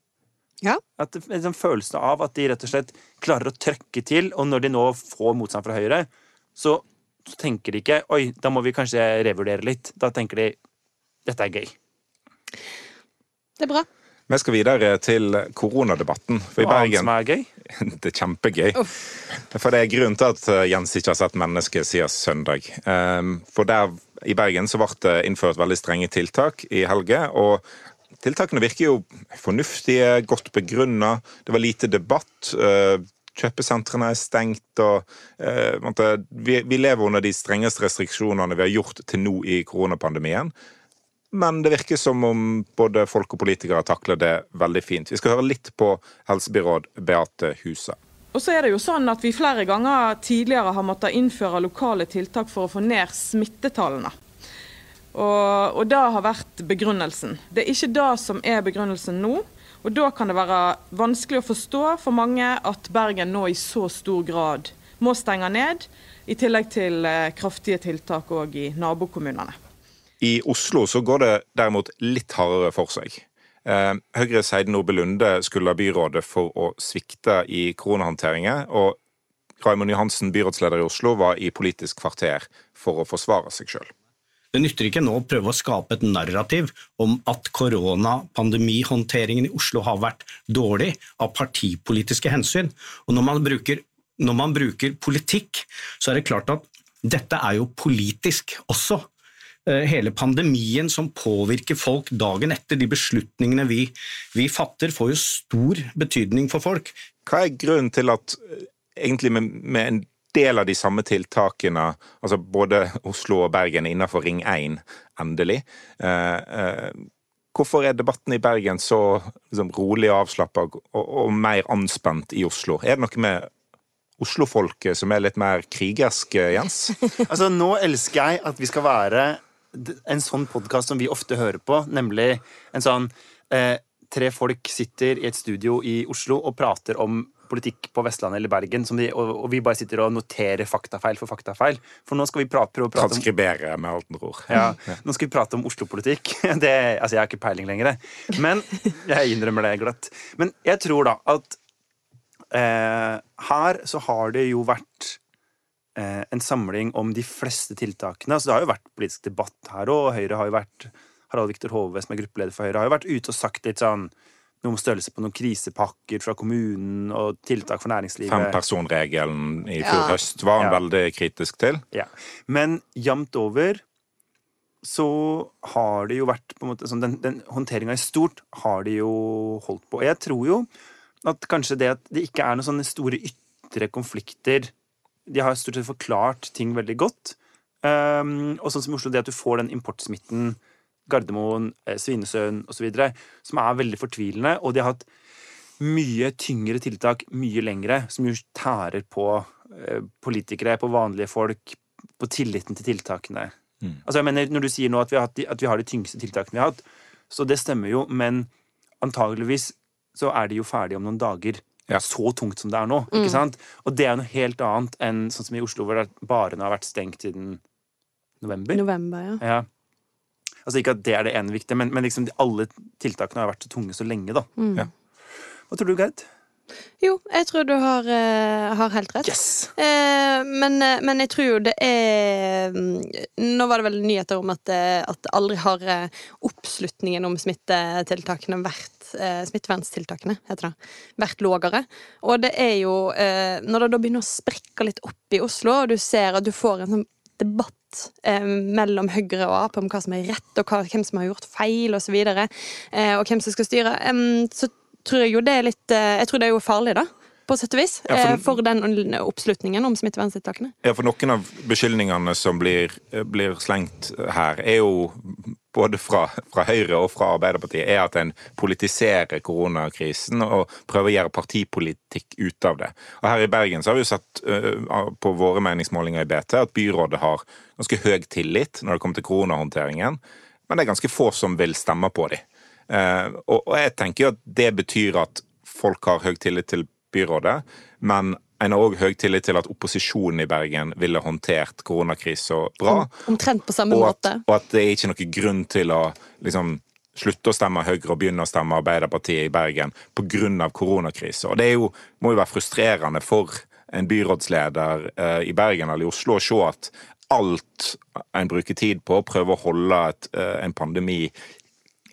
Ja. 0.65 0.75
At 1.01 1.13
det, 1.15 1.23
en 1.33 1.53
sånn 1.53 1.97
av 1.97 2.21
at 2.21 2.35
de 2.37 2.47
rett 2.51 2.65
og 2.65 2.69
slett 2.69 2.93
klarer 3.23 3.49
å 3.49 3.55
trøkke 3.55 4.03
til, 4.05 4.31
og 4.37 4.49
når 4.49 4.65
de 4.65 4.73
nå 4.73 4.83
får 4.97 5.37
motstand 5.37 5.65
fra 5.65 5.77
Høyre, 5.77 6.03
så, 6.53 6.77
så 7.25 7.39
tenker 7.39 7.73
de 7.73 7.81
ikke 7.81 8.01
Oi, 8.13 8.33
da 8.37 8.51
må 8.53 8.61
vi 8.65 8.75
kanskje 8.75 9.23
revurdere 9.25 9.65
litt. 9.65 9.93
Da 9.95 10.11
tenker 10.13 10.37
de 10.41 10.51
dette 11.25 11.45
er 11.45 11.53
gøy. 11.53 11.67
Det 13.57 13.65
er 13.67 13.69
bra. 13.69 13.85
Vi 14.31 14.39
skal 14.39 14.55
videre 14.55 14.93
til 15.03 15.35
koronadebatten. 15.57 16.39
For 16.53 16.63
i 16.63 16.65
annet 16.65 16.77
Bergen 16.77 17.01
som 17.03 17.11
er 17.11 17.27
gøy. 17.27 17.41
Det 18.01 18.11
er 18.11 18.15
kjempegøy. 18.15 18.71
For 19.57 19.71
det 19.73 19.79
er 19.81 19.91
grunnen 19.91 20.17
til 20.19 20.31
at 20.33 20.47
eh, 20.51 20.65
Jens 20.71 20.95
ikke 20.95 21.11
har 21.11 21.19
sett 21.19 21.37
mennesket 21.39 21.87
siden 21.87 22.11
søndag. 22.11 22.67
Um, 22.85 23.37
For 23.51 23.67
der 23.67 23.91
i 24.27 24.35
Bergen 24.37 24.67
så 24.71 24.79
ble 24.79 24.91
det 25.03 25.15
innført 25.27 25.59
veldig 25.59 25.77
strenge 25.79 26.11
tiltak 26.11 26.65
i 26.69 26.85
helge. 26.87 27.23
og 27.31 27.65
Tiltakene 28.21 28.61
virker 28.61 28.85
jo 28.85 28.97
fornuftige, 29.39 30.21
godt 30.29 30.51
begrunna. 30.53 31.15
Det 31.43 31.55
var 31.55 31.63
lite 31.63 31.89
debatt. 31.91 32.53
eh, 32.55 32.99
Kjøpesentrene 33.41 34.11
er 34.11 34.19
stengt. 34.19 34.79
og 34.79 35.03
eh, 35.39 36.19
vi 36.31 36.77
lever 36.77 37.03
under 37.03 37.23
de 37.23 37.33
strengeste 37.33 37.83
restriksjonene 37.83 38.55
vi 38.55 38.67
har 38.67 38.75
gjort 38.75 39.03
til 39.07 39.23
nå 39.23 39.41
i 39.43 39.63
koronapandemien. 39.63 40.51
Men 41.31 41.61
det 41.63 41.71
virker 41.71 41.99
som 41.99 42.23
om 42.27 42.65
både 42.75 43.05
folk 43.07 43.33
og 43.33 43.39
politikere 43.39 43.83
takler 43.87 44.19
det 44.19 44.31
veldig 44.51 44.81
fint. 44.83 45.11
Vi 45.11 45.19
skal 45.19 45.37
høre 45.37 45.47
litt 45.47 45.71
på 45.79 45.93
helsebyråd 46.27 46.89
Beate 46.99 47.53
Huset. 47.63 47.95
Og 48.31 48.43
så 48.43 48.55
er 48.55 48.63
det 48.63 48.71
jo 48.73 48.79
sånn 48.79 49.07
at 49.11 49.23
vi 49.23 49.33
flere 49.35 49.63
ganger 49.67 50.17
tidligere 50.23 50.71
har 50.75 50.85
måttet 50.87 51.15
innføre 51.15 51.63
lokale 51.63 52.07
tiltak 52.07 52.51
for 52.51 52.67
å 52.67 52.71
få 52.71 52.83
ned 52.83 53.11
smittetallene. 53.15 54.11
Og, 55.11 55.79
og 55.79 55.87
det 55.91 55.99
har 55.99 56.23
vært 56.23 56.63
begrunnelsen. 56.67 57.35
Det 57.51 57.65
er 57.65 57.73
ikke 57.73 57.91
det 57.95 58.11
som 58.23 58.39
er 58.47 58.63
begrunnelsen 58.63 59.19
nå. 59.23 59.41
Og 59.81 59.95
da 59.95 60.11
kan 60.13 60.29
det 60.29 60.37
være 60.37 60.61
vanskelig 60.95 61.41
å 61.41 61.47
forstå 61.47 61.83
for 62.03 62.15
mange 62.15 62.53
at 62.55 62.91
Bergen 62.93 63.33
nå 63.33 63.47
i 63.49 63.57
så 63.57 63.87
stor 63.91 64.23
grad 64.27 64.71
må 65.01 65.15
stenge 65.17 65.49
ned, 65.49 65.87
i 66.29 66.37
tillegg 66.37 66.67
til 66.71 67.01
eh, 67.09 67.31
kraftige 67.33 67.79
tiltak 67.81 68.29
òg 68.29 68.53
i 68.61 68.67
nabokommunene. 68.77 69.70
I 70.21 70.37
Oslo 70.45 70.85
så 70.87 71.01
går 71.01 71.23
det 71.23 71.35
derimot 71.57 71.89
litt 72.03 72.33
hardere 72.37 72.71
for 72.75 72.91
seg. 72.93 73.15
Eh, 73.65 73.93
Høyres 74.17 74.51
Heidi 74.53 74.73
Nordby 74.73 74.95
Lunde 74.97 75.31
ha 75.41 75.73
byrådet 75.77 76.23
for 76.25 76.51
å 76.57 76.71
svikte 76.81 77.41
i 77.49 77.71
koronahåndteringen. 77.77 78.67
Og 78.69 78.97
Raymond 79.65 79.93
Johansen, 79.93 80.31
byrådsleder 80.33 80.81
i 80.81 80.85
Oslo, 80.85 81.15
var 81.15 81.37
i 81.37 81.51
Politisk 81.53 82.01
kvarter 82.01 82.45
for 82.73 83.01
å 83.01 83.07
forsvare 83.07 83.51
seg 83.53 83.69
sjøl. 83.69 83.89
Det 84.51 84.59
nytter 84.59 84.89
ikke 84.89 85.03
nå 85.03 85.13
å 85.15 85.23
prøve 85.23 85.47
å 85.47 85.55
skape 85.55 85.95
et 85.95 86.01
narrativ 86.03 86.73
om 86.99 87.15
at 87.31 87.47
koronapandemihåndteringen 87.55 89.47
i 89.47 89.53
Oslo 89.55 89.83
har 89.85 90.01
vært 90.01 90.25
dårlig 90.51 90.91
av 91.23 91.31
partipolitiske 91.37 92.33
hensyn. 92.33 92.67
Og 93.07 93.15
når 93.15 93.27
man, 93.29 93.39
bruker, 93.45 93.79
når 94.19 94.37
man 94.37 94.55
bruker 94.57 94.97
politikk, 94.99 95.63
så 96.01 96.11
er 96.11 96.19
det 96.19 96.27
klart 96.27 96.51
at 96.51 96.67
dette 97.01 97.39
er 97.39 97.61
jo 97.61 97.69
politisk 97.79 98.57
også. 98.67 98.99
Eh, 99.69 99.85
Hele 99.85 100.11
pandemien 100.11 100.89
som 100.89 101.11
påvirker 101.13 101.77
folk 101.77 102.09
dagen 102.09 102.53
etter 102.55 102.79
de 102.81 102.87
beslutningene 102.89 103.67
vi, 103.69 103.83
vi 104.33 104.47
fatter, 104.49 104.93
får 104.93 105.11
jo 105.13 105.19
stor 105.21 105.81
betydning 106.01 106.49
for 106.49 106.63
folk. 106.63 106.89
Hva 107.29 107.45
er 107.45 107.59
grunnen 107.61 107.91
til 107.93 108.09
at 108.09 108.33
eh, 108.49 108.65
egentlig 109.05 109.33
med, 109.37 109.51
med 109.61 109.87
en 109.87 110.01
del 110.35 110.61
av 110.61 110.65
de 110.65 110.75
samme 110.75 111.03
tiltakene, 111.05 111.91
altså 112.23 112.39
både 112.39 112.85
Oslo 113.03 113.43
og 113.45 113.51
Bergen 113.53 113.85
innenfor 113.85 114.23
Ring 114.25 114.41
1, 114.47 114.79
endelig 115.21 115.61
eh, 116.01 116.37
eh, 116.37 116.93
Hvorfor 117.51 117.83
er 117.83 117.97
debatten 117.99 118.31
i 118.31 118.39
Bergen 118.39 118.77
så 118.79 119.19
liksom, 119.51 119.73
rolig 119.75 120.07
og 120.07 120.21
avslappa 120.21 120.63
og, 120.71 120.77
og 120.95 121.33
mer 121.35 121.67
anspent 121.69 122.31
i 122.31 122.45
Oslo? 122.47 122.77
Er 122.79 122.95
det 122.95 123.03
noe 123.03 123.23
med 123.25 123.49
Oslo-folket 124.23 124.95
som 124.95 125.11
er 125.11 125.25
litt 125.25 125.39
mer 125.41 125.65
krigersk, 125.67 126.37
Jens? 126.55 126.93
Altså, 127.27 127.49
nå 127.51 127.73
elsker 127.83 128.21
jeg 128.21 128.41
at 128.47 128.61
vi 128.61 128.69
skal 128.71 128.85
være 128.87 129.25
en 130.05 130.21
sånn 130.23 130.47
podkast 130.51 130.91
som 130.91 130.99
vi 130.99 131.09
ofte 131.11 131.37
hører 131.39 131.61
på, 131.63 131.83
nemlig 131.91 132.35
en 132.75 132.83
sånn 132.83 133.09
eh, 133.53 133.77
Tre 134.11 134.27
folk 134.35 134.67
sitter 134.67 135.21
i 135.21 135.27
et 135.29 135.37
studio 135.39 135.77
i 135.87 136.01
Oslo 136.11 136.35
og 136.43 136.51
prater 136.59 136.97
om 136.99 137.21
politikk 137.51 137.89
på 137.95 138.03
Vestlandet 138.03 138.41
eller 138.41 138.51
Bergen, 138.51 138.83
som 138.87 138.99
de, 138.99 139.05
og, 139.15 139.29
og 139.45 139.47
vi 139.53 139.61
bare 139.63 139.79
sitter 139.79 140.01
og 140.03 140.11
noterer 140.15 140.67
faktafeil 140.67 141.15
for 141.19 141.31
faktafeil. 141.31 141.79
For 142.07 142.19
nå 142.19 142.25
skal 142.27 142.43
vi 142.43 142.49
prate, 142.51 142.73
prøve 142.75 142.89
å 142.89 142.93
prate 142.93 143.13
Transkribere, 143.15 143.71
med 143.79 144.01
andre 144.01 144.19
ord. 144.27 144.41
ja, 144.51 144.65
Nå 145.07 145.15
skal 145.15 145.29
vi 145.29 145.33
prate 145.37 145.55
om 145.59 145.63
Oslo-politikk. 145.69 146.33
Altså, 146.51 147.15
jeg 147.15 147.21
har 147.21 147.29
ikke 147.29 147.41
peiling 147.43 147.71
lenger. 147.71 147.95
Men 148.43 148.63
jeg 149.07 149.31
innrømmer 149.37 149.69
det 149.69 149.73
glatt. 149.81 150.11
Men 150.39 150.51
jeg 150.67 150.83
tror 150.83 151.07
da 151.07 151.15
at 151.31 151.57
eh, 152.59 153.17
her 153.47 153.81
så 153.87 154.03
har 154.11 154.35
det 154.35 154.49
jo 154.49 154.63
vært 154.67 155.15
en 155.99 156.39
samling 156.39 156.93
om 156.95 157.13
de 157.13 157.23
fleste 157.23 157.75
tiltakene. 157.75 158.33
Altså, 158.37 158.47
det 158.47 158.53
har 158.55 158.61
jo 158.65 158.69
vært 158.73 158.91
politisk 158.95 159.23
debatt 159.27 159.71
her, 159.73 159.89
òg. 159.91 160.13
Høyre 160.15 160.37
har 160.39 160.47
jo 160.47 160.53
vært 160.55 160.85
Harald 161.33 161.51
Viktor 161.51 161.69
Hove, 161.75 162.01
som 162.03 162.13
er 162.15 162.21
gruppeleder 162.21 162.53
for 162.55 162.63
Høyre, 162.67 162.77
har 162.79 162.87
jo 162.89 162.93
vært 162.95 163.09
ute 163.11 163.29
og 163.33 163.35
sagt 163.35 163.65
litt 163.67 163.79
sånn 163.83 164.09
noe 164.61 164.75
om 164.75 164.77
størrelse 164.77 165.09
på 165.11 165.23
noen 165.23 165.33
krisepakker 165.33 166.21
fra 166.21 166.35
kommunen 166.37 167.09
og 167.17 167.39
tiltak 167.41 167.81
for 167.81 167.89
næringslivet. 167.89 168.29
Fempersonregelen 168.29 169.63
i 169.67 169.79
fjor 169.81 170.03
Ja. 170.03 170.07
høst 170.13 170.43
var 170.43 170.61
han 170.61 170.71
Ja. 170.71 170.79
veldig 170.79 171.15
kritisk 171.17 171.57
til. 171.57 171.81
Ja. 171.91 172.05
Men 172.47 172.81
jevnt 172.95 173.35
over 173.35 173.79
så 174.83 175.49
har 175.73 176.07
det 176.07 176.17
jo 176.17 176.25
vært 176.25 176.55
på 176.57 176.63
en 176.65 176.69
måte, 176.75 176.87
sånn, 176.89 177.01
Den, 177.01 177.19
den 177.21 177.41
håndteringa 177.41 177.93
i 177.93 178.01
stort 178.01 178.41
har 178.63 178.83
de 178.83 178.97
jo 178.97 179.59
holdt 179.65 179.83
på. 179.89 179.97
Og 180.01 180.03
jeg 180.03 180.17
tror 180.19 180.45
jo 180.47 180.67
at 181.25 181.39
kanskje 181.47 181.77
det 181.77 181.89
at 181.89 182.03
det 182.11 182.29
ikke 182.29 182.43
er 182.45 182.55
noen 182.55 182.65
sånne 182.65 182.85
store 182.85 183.17
ytre 183.21 183.87
konflikter 183.89 184.71
De 185.29 185.43
har 185.43 185.55
stort 185.59 185.77
sett 185.77 185.89
forklart 185.89 186.51
ting 186.57 186.73
veldig 186.77 186.97
godt. 186.99 187.35
Um, 187.81 188.59
og 188.61 188.69
sånn 188.73 188.85
som 188.85 188.93
i 188.93 188.99
Oslo, 188.99 189.11
det 189.13 189.23
at 189.23 189.29
du 189.29 189.35
får 189.35 189.61
den 189.61 189.73
importsmitten, 189.73 190.55
Gardermoen, 191.11 191.71
eh, 191.89 191.97
Svinesøen 191.99 192.61
osv., 192.71 192.87
som 193.43 193.59
er 193.59 193.79
veldig 193.79 193.99
fortvilende. 193.99 194.53
Og 194.61 194.73
de 194.73 194.83
har 194.83 194.93
hatt 194.93 195.07
mye 195.81 196.29
tyngre 196.37 196.79
tiltak 196.79 197.25
mye 197.33 197.63
lengre, 197.65 198.03
som 198.13 198.27
jo 198.29 198.35
tærer 198.57 199.03
på 199.09 199.25
eh, 199.39 200.05
politikere, 200.23 200.77
på 200.79 200.91
vanlige 200.93 201.31
folk, 201.31 201.73
på 202.21 202.29
tilliten 202.29 202.77
til 202.77 202.93
tiltakene. 202.93 203.49
Altså 204.05 204.19
jeg 204.19 204.25
mener, 204.25 204.45
Når 204.45 204.61
du 204.61 204.69
sier 204.69 204.89
nå 204.89 205.01
at 205.01 205.11
vi, 205.11 205.17
har 205.17 205.29
de, 205.33 205.47
at 205.49 205.61
vi 205.61 205.67
har 205.67 205.77
de 205.77 205.83
tyngste 205.83 206.19
tiltakene 206.21 206.57
vi 206.57 206.61
har 206.61 206.71
hatt, 206.71 206.83
så 207.31 207.45
det 207.47 207.57
stemmer 207.59 207.89
jo, 207.89 208.05
men 208.09 208.45
antageligvis 209.01 209.71
så 210.17 210.29
er 210.35 210.51
de 210.51 210.59
jo 210.59 210.67
ferdige 210.67 210.99
om 210.99 211.07
noen 211.07 211.17
dager. 211.17 211.61
Ja. 211.91 211.99
Så 212.03 212.31
tungt 212.37 212.61
som 212.63 212.71
det 212.71 212.79
er 212.79 212.87
nå. 212.89 213.01
ikke 213.11 213.33
sant? 213.33 213.57
Og 213.85 213.95
det 213.99 214.07
er 214.07 214.17
noe 214.19 214.29
helt 214.31 214.63
annet 214.65 214.95
enn 215.03 215.25
sånn 215.33 215.47
som 215.49 215.57
i 215.59 215.63
Oslo, 215.63 215.85
hvor 215.87 215.99
det 216.01 216.07
barene 216.27 216.63
har 216.65 216.73
vært 216.73 216.87
stengt 216.87 217.21
siden 217.25 217.57
november. 218.41 218.79
November, 218.79 219.27
ja. 219.27 219.37
Ja. 219.41 219.61
Altså 220.61 220.79
Ikke 220.81 220.93
at 220.93 221.01
det 221.05 221.13
er 221.17 221.25
det 221.25 221.33
ene 221.37 221.53
viktige, 221.53 221.77
men, 221.77 221.89
men 221.93 222.05
liksom 222.05 222.27
de, 222.27 222.33
alle 222.41 222.67
tiltakene 223.01 223.43
har 223.43 223.49
vært 223.51 223.65
så 223.65 223.71
tunge 223.73 223.95
så 223.97 224.05
lenge. 224.07 224.33
da. 224.37 224.45
Ja. 224.77 224.87
Hva 225.69 225.79
tror 225.79 225.89
du, 225.89 225.95
Gerd? 225.99 226.23
Jo, 227.01 227.15
jeg 227.33 227.47
tror 227.49 227.65
du 227.67 227.73
har, 227.81 228.05
uh, 228.05 228.73
har 228.77 228.93
helt 228.93 229.13
rett. 229.15 229.27
Yes! 229.27 229.71
Uh, 229.75 230.45
men, 230.47 230.77
uh, 230.79 231.01
men 231.03 231.23
jeg 231.23 231.31
tror 231.33 231.47
jo 231.47 231.59
det 231.65 231.73
er 231.81 232.75
mm, 232.75 233.01
Nå 233.41 233.67
var 233.69 233.81
det 233.81 233.87
vel 233.89 233.99
nyheter 234.05 234.39
om 234.41 234.53
at, 234.53 234.71
at 234.71 235.31
aldri 235.35 235.57
har 235.61 235.83
oppslutningen 236.45 237.25
om 237.27 237.37
smittetiltakene 237.39 238.61
vært 238.65 238.97
Smitteverntiltakene, 239.11 240.37
heter 240.47 240.69
det. 240.69 240.89
Vært 241.19 241.41
lågere. 241.43 241.81
Og 242.23 242.45
det 242.45 242.53
er 242.55 242.77
jo 242.79 242.93
Når 243.11 243.83
det 243.83 243.89
da 243.91 243.97
begynner 243.99 244.23
å 244.23 244.27
sprekke 244.27 244.85
litt 244.87 245.01
opp 245.03 245.35
i 245.35 245.41
Oslo, 245.43 245.81
og 245.81 245.91
du 245.91 245.97
ser 245.99 246.37
at 246.39 246.45
du 246.45 246.53
får 246.55 246.85
en 246.85 246.93
sånn 246.93 247.03
debatt 247.41 248.11
eh, 248.23 248.45
mellom 248.45 249.09
Høyre 249.11 249.47
og 249.47 249.55
Ap 249.57 249.79
om 249.81 249.89
hva 249.91 250.01
som 250.03 250.15
er 250.15 250.27
rett, 250.29 250.53
og 250.59 250.69
hva, 250.69 250.83
hvem 250.87 251.03
som 251.07 251.21
har 251.21 251.31
gjort 251.31 251.47
feil, 251.49 251.97
osv., 251.97 252.17
og, 252.21 252.41
eh, 252.91 253.15
og 253.17 253.25
hvem 253.27 253.41
som 253.43 253.55
skal 253.55 253.67
styre, 253.67 253.95
eh, 253.99 254.21
så 254.55 254.69
tror 255.03 255.25
jeg 255.25 255.33
jo 255.35 255.41
det 255.41 255.57
er 255.59 255.67
litt 255.69 255.91
eh, 255.95 256.17
Jeg 256.21 256.27
tror 256.31 256.39
det 256.43 256.47
er 256.49 256.55
jo 256.55 256.61
farlig, 256.63 256.95
da. 256.99 257.05
På 257.49 257.57
sett 257.57 257.73
og 257.73 257.81
vis. 257.81 257.97
Ja, 258.07 258.15
for- 258.15 258.33
eh, 258.35 258.37
for 258.45 258.61
den 258.63 259.15
oppslutningen 259.17 259.83
om 259.85 259.95
smitteverntiltakene. 259.97 260.71
Ja, 260.85 260.93
for 260.95 261.03
noen 261.03 261.33
av 261.33 261.49
beskyldningene 261.67 262.35
som 262.37 262.59
blir, 262.61 262.93
blir 263.25 263.57
slengt 263.59 264.11
her, 264.31 264.61
er 264.61 264.77
jo 264.79 265.09
både 265.75 265.97
fra, 265.97 266.25
fra 266.53 266.63
Høyre 266.67 266.97
og 266.99 267.09
fra 267.13 267.29
Arbeiderpartiet, 267.37 267.87
er 267.87 268.01
at 268.03 268.15
en 268.19 268.33
politiserer 268.59 269.39
koronakrisen 269.43 270.43
og 270.43 270.69
prøver 270.91 271.09
å 271.09 271.13
gjøre 271.15 271.33
partipolitikk 271.37 272.35
ut 272.43 272.67
av 272.67 272.77
det. 272.81 272.89
Og 273.23 273.29
her 273.31 273.45
i 273.45 273.49
Bergen 273.51 273.83
så 273.83 273.91
har 273.91 273.99
vi 273.99 274.03
jo 274.03 274.09
sett 274.11 274.41
uh, 274.47 275.09
på 275.23 275.31
våre 275.39 275.63
meningsmålinger 275.63 276.25
i 276.25 276.29
BT 276.29 276.57
at 276.59 276.73
byrådet 276.75 277.21
har 277.23 277.43
ganske 277.79 278.01
høy 278.03 278.19
tillit 278.31 278.83
når 278.83 278.97
det 278.97 279.03
kommer 279.05 279.19
til 279.19 279.27
koronahåndteringen, 279.31 280.19
men 280.67 280.77
det 280.79 280.83
er 280.85 280.91
ganske 280.91 281.11
få 281.11 281.31
som 281.35 281.55
vil 281.59 281.73
stemme 281.75 282.09
på 282.15 282.27
dem. 282.31 282.43
Eh, 282.91 283.27
og, 283.47 283.59
og 283.61 283.75
jeg 283.79 283.95
tenker 283.99 284.25
jo 284.25 284.31
at 284.33 284.39
det 284.61 284.69
betyr 284.81 285.19
at 285.23 285.43
folk 285.67 286.11
har 286.11 286.23
høy 286.25 286.35
tillit 286.35 286.69
til 286.71 286.85
byrådet, 287.11 287.61
men 288.07 288.35
en 288.61 288.75
har 288.75 288.83
òg 288.83 288.99
høy 288.99 289.15
tillit 289.17 289.47
til 289.47 289.57
at 289.57 289.67
opposisjonen 289.71 290.43
i 290.43 290.49
Bergen 290.49 290.93
ville 291.01 291.21
håndtert 291.23 291.81
koronakrisa 291.87 292.59
bra. 292.79 292.99
Omtrent 293.31 293.65
på 293.65 293.73
samme 293.73 293.97
Og 293.97 294.05
at, 294.11 294.19
måte. 294.19 294.33
og 294.45 294.55
at 294.59 294.69
det 294.73 294.83
er 294.83 294.93
ikke 294.93 295.09
noen 295.11 295.33
grunn 295.37 295.63
til 295.71 295.93
å 295.95 296.01
liksom 296.45 296.75
slutte 297.21 297.51
å 297.51 297.55
stemme 297.55 297.83
Høyre 297.83 298.13
og 298.13 298.19
begynne 298.21 298.45
å 298.45 298.49
stemme 298.49 298.77
Arbeiderpartiet 298.79 299.47
i 299.47 299.51
Bergen 299.51 299.91
pga. 300.15 300.69
koronakrisa. 300.71 301.49
Og 301.51 301.57
det 301.57 301.73
jo, 301.73 301.89
må 302.19 302.31
jo 302.31 302.39
være 302.39 302.53
frustrerende 302.53 303.21
for 303.21 303.49
en 303.91 304.07
byrådsleder 304.07 305.09
eh, 305.17 305.49
i 305.49 305.53
Bergen 305.53 305.89
eller 305.89 306.05
i 306.05 306.11
Oslo 306.11 306.37
å 306.37 306.43
se 306.43 306.61
at 306.63 306.91
alt 307.31 307.95
en 308.35 308.47
bruker 308.51 308.75
tid 308.75 309.03
på 309.07 309.19
å 309.19 309.25
prøve 309.27 309.55
å 309.55 309.59
holde 309.59 309.99
et, 310.11 310.29
eh, 310.35 310.63
en 310.63 310.73
pandemi 310.73 311.25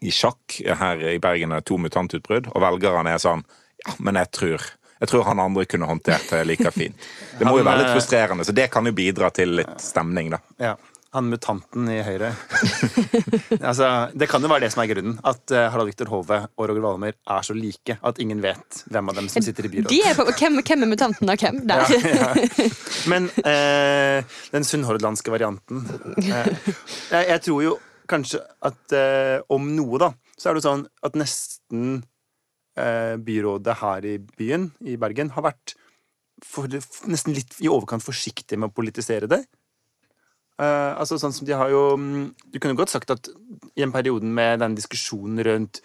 i 0.02 0.12
sjakk. 0.14 0.58
Her 0.58 1.04
i 1.14 1.18
Bergen 1.22 1.54
er 1.54 1.64
to 1.66 1.78
mutantutbrudd, 1.80 2.50
og 2.54 2.64
velgerne 2.64 3.14
er 3.14 3.22
sånn 3.22 3.46
Ja, 3.86 3.94
men 4.02 4.18
jeg 4.18 4.30
tror 4.34 4.64
jeg 4.98 5.10
tror 5.12 5.28
han 5.28 5.38
andre 5.38 5.62
kunne 5.70 5.86
håndtert 5.86 6.30
det 6.32 6.40
like 6.48 6.70
fint. 6.74 7.08
Det 7.38 7.46
må 7.46 7.60
jo 7.60 7.66
være 7.66 7.84
litt 7.84 7.90
eh, 7.92 7.94
frustrerende, 7.94 8.42
så 8.42 8.54
det 8.56 8.66
kan 8.74 8.86
jo 8.88 8.90
bidra 8.90 9.30
til 9.30 9.60
litt 9.60 9.76
stemning, 9.82 10.32
da. 10.34 10.40
Ja. 10.58 10.76
Han 11.16 11.30
mutanten 11.32 11.86
i 11.88 12.02
Høyre. 12.04 12.34
altså, 13.70 13.86
det 14.12 14.26
kan 14.28 14.44
jo 14.44 14.50
være 14.50 14.66
det 14.66 14.72
som 14.74 14.82
er 14.82 14.90
grunnen. 14.90 15.14
At 15.24 15.54
eh, 15.54 15.70
Harald 15.72 15.88
Viktor 15.88 16.10
Hove 16.12 16.42
og 16.44 16.68
Roger 16.68 16.84
Valmer 16.84 17.14
er 17.16 17.46
så 17.46 17.56
like 17.56 17.96
at 17.96 18.20
ingen 18.20 18.42
vet 18.44 18.82
hvem 18.92 19.08
av 19.08 19.16
dem 19.16 19.30
som 19.32 19.46
sitter 19.46 19.70
i 19.70 19.72
byrådet. 19.72 19.94
De 19.94 20.02
er 20.04 20.18
på, 20.18 20.26
hvem, 20.28 20.60
hvem 20.60 20.84
er 20.84 20.92
mutanten 20.92 21.32
av 21.32 21.40
hvem? 21.40 21.62
Der. 21.70 21.94
Ja, 21.96 22.28
ja. 22.36 22.68
Men 23.08 23.30
eh, 23.40 24.36
den 24.52 24.68
sunnhordlandske 24.68 25.32
varianten 25.32 25.80
eh, 26.20 26.52
jeg, 26.58 27.24
jeg 27.30 27.44
tror 27.46 27.64
jo 27.64 27.78
kanskje 28.10 28.40
at 28.66 28.94
eh, 28.96 29.38
om 29.52 29.68
noe, 29.76 30.00
da, 30.00 30.12
så 30.38 30.50
er 30.50 30.58
det 30.58 30.64
sånn 30.64 30.86
at 31.04 31.18
nesten 31.18 32.00
eh, 32.78 33.14
byrådet 33.20 33.76
her 33.82 34.08
i 34.08 34.16
byen, 34.18 34.70
i 34.80 34.96
Bergen, 35.00 35.32
har 35.36 35.46
vært 35.50 35.76
for, 36.44 36.70
nesten 37.10 37.34
litt 37.36 37.56
i 37.62 37.70
overkant 37.70 38.04
forsiktig 38.04 38.58
med 38.58 38.70
å 38.70 38.76
politisere 38.76 39.30
det. 39.30 39.42
Eh, 40.58 40.92
altså 40.98 41.18
sånn 41.20 41.34
som 41.34 41.46
de 41.46 41.54
har 41.54 41.70
jo 41.70 41.94
mm, 41.94 42.22
Du 42.50 42.56
kunne 42.58 42.74
godt 42.78 42.90
sagt 42.90 43.12
at 43.14 43.28
i 43.78 43.84
en 43.84 43.94
perioden 43.94 44.32
med 44.34 44.58
den 44.58 44.74
diskusjonen 44.74 45.38
rundt 45.46 45.78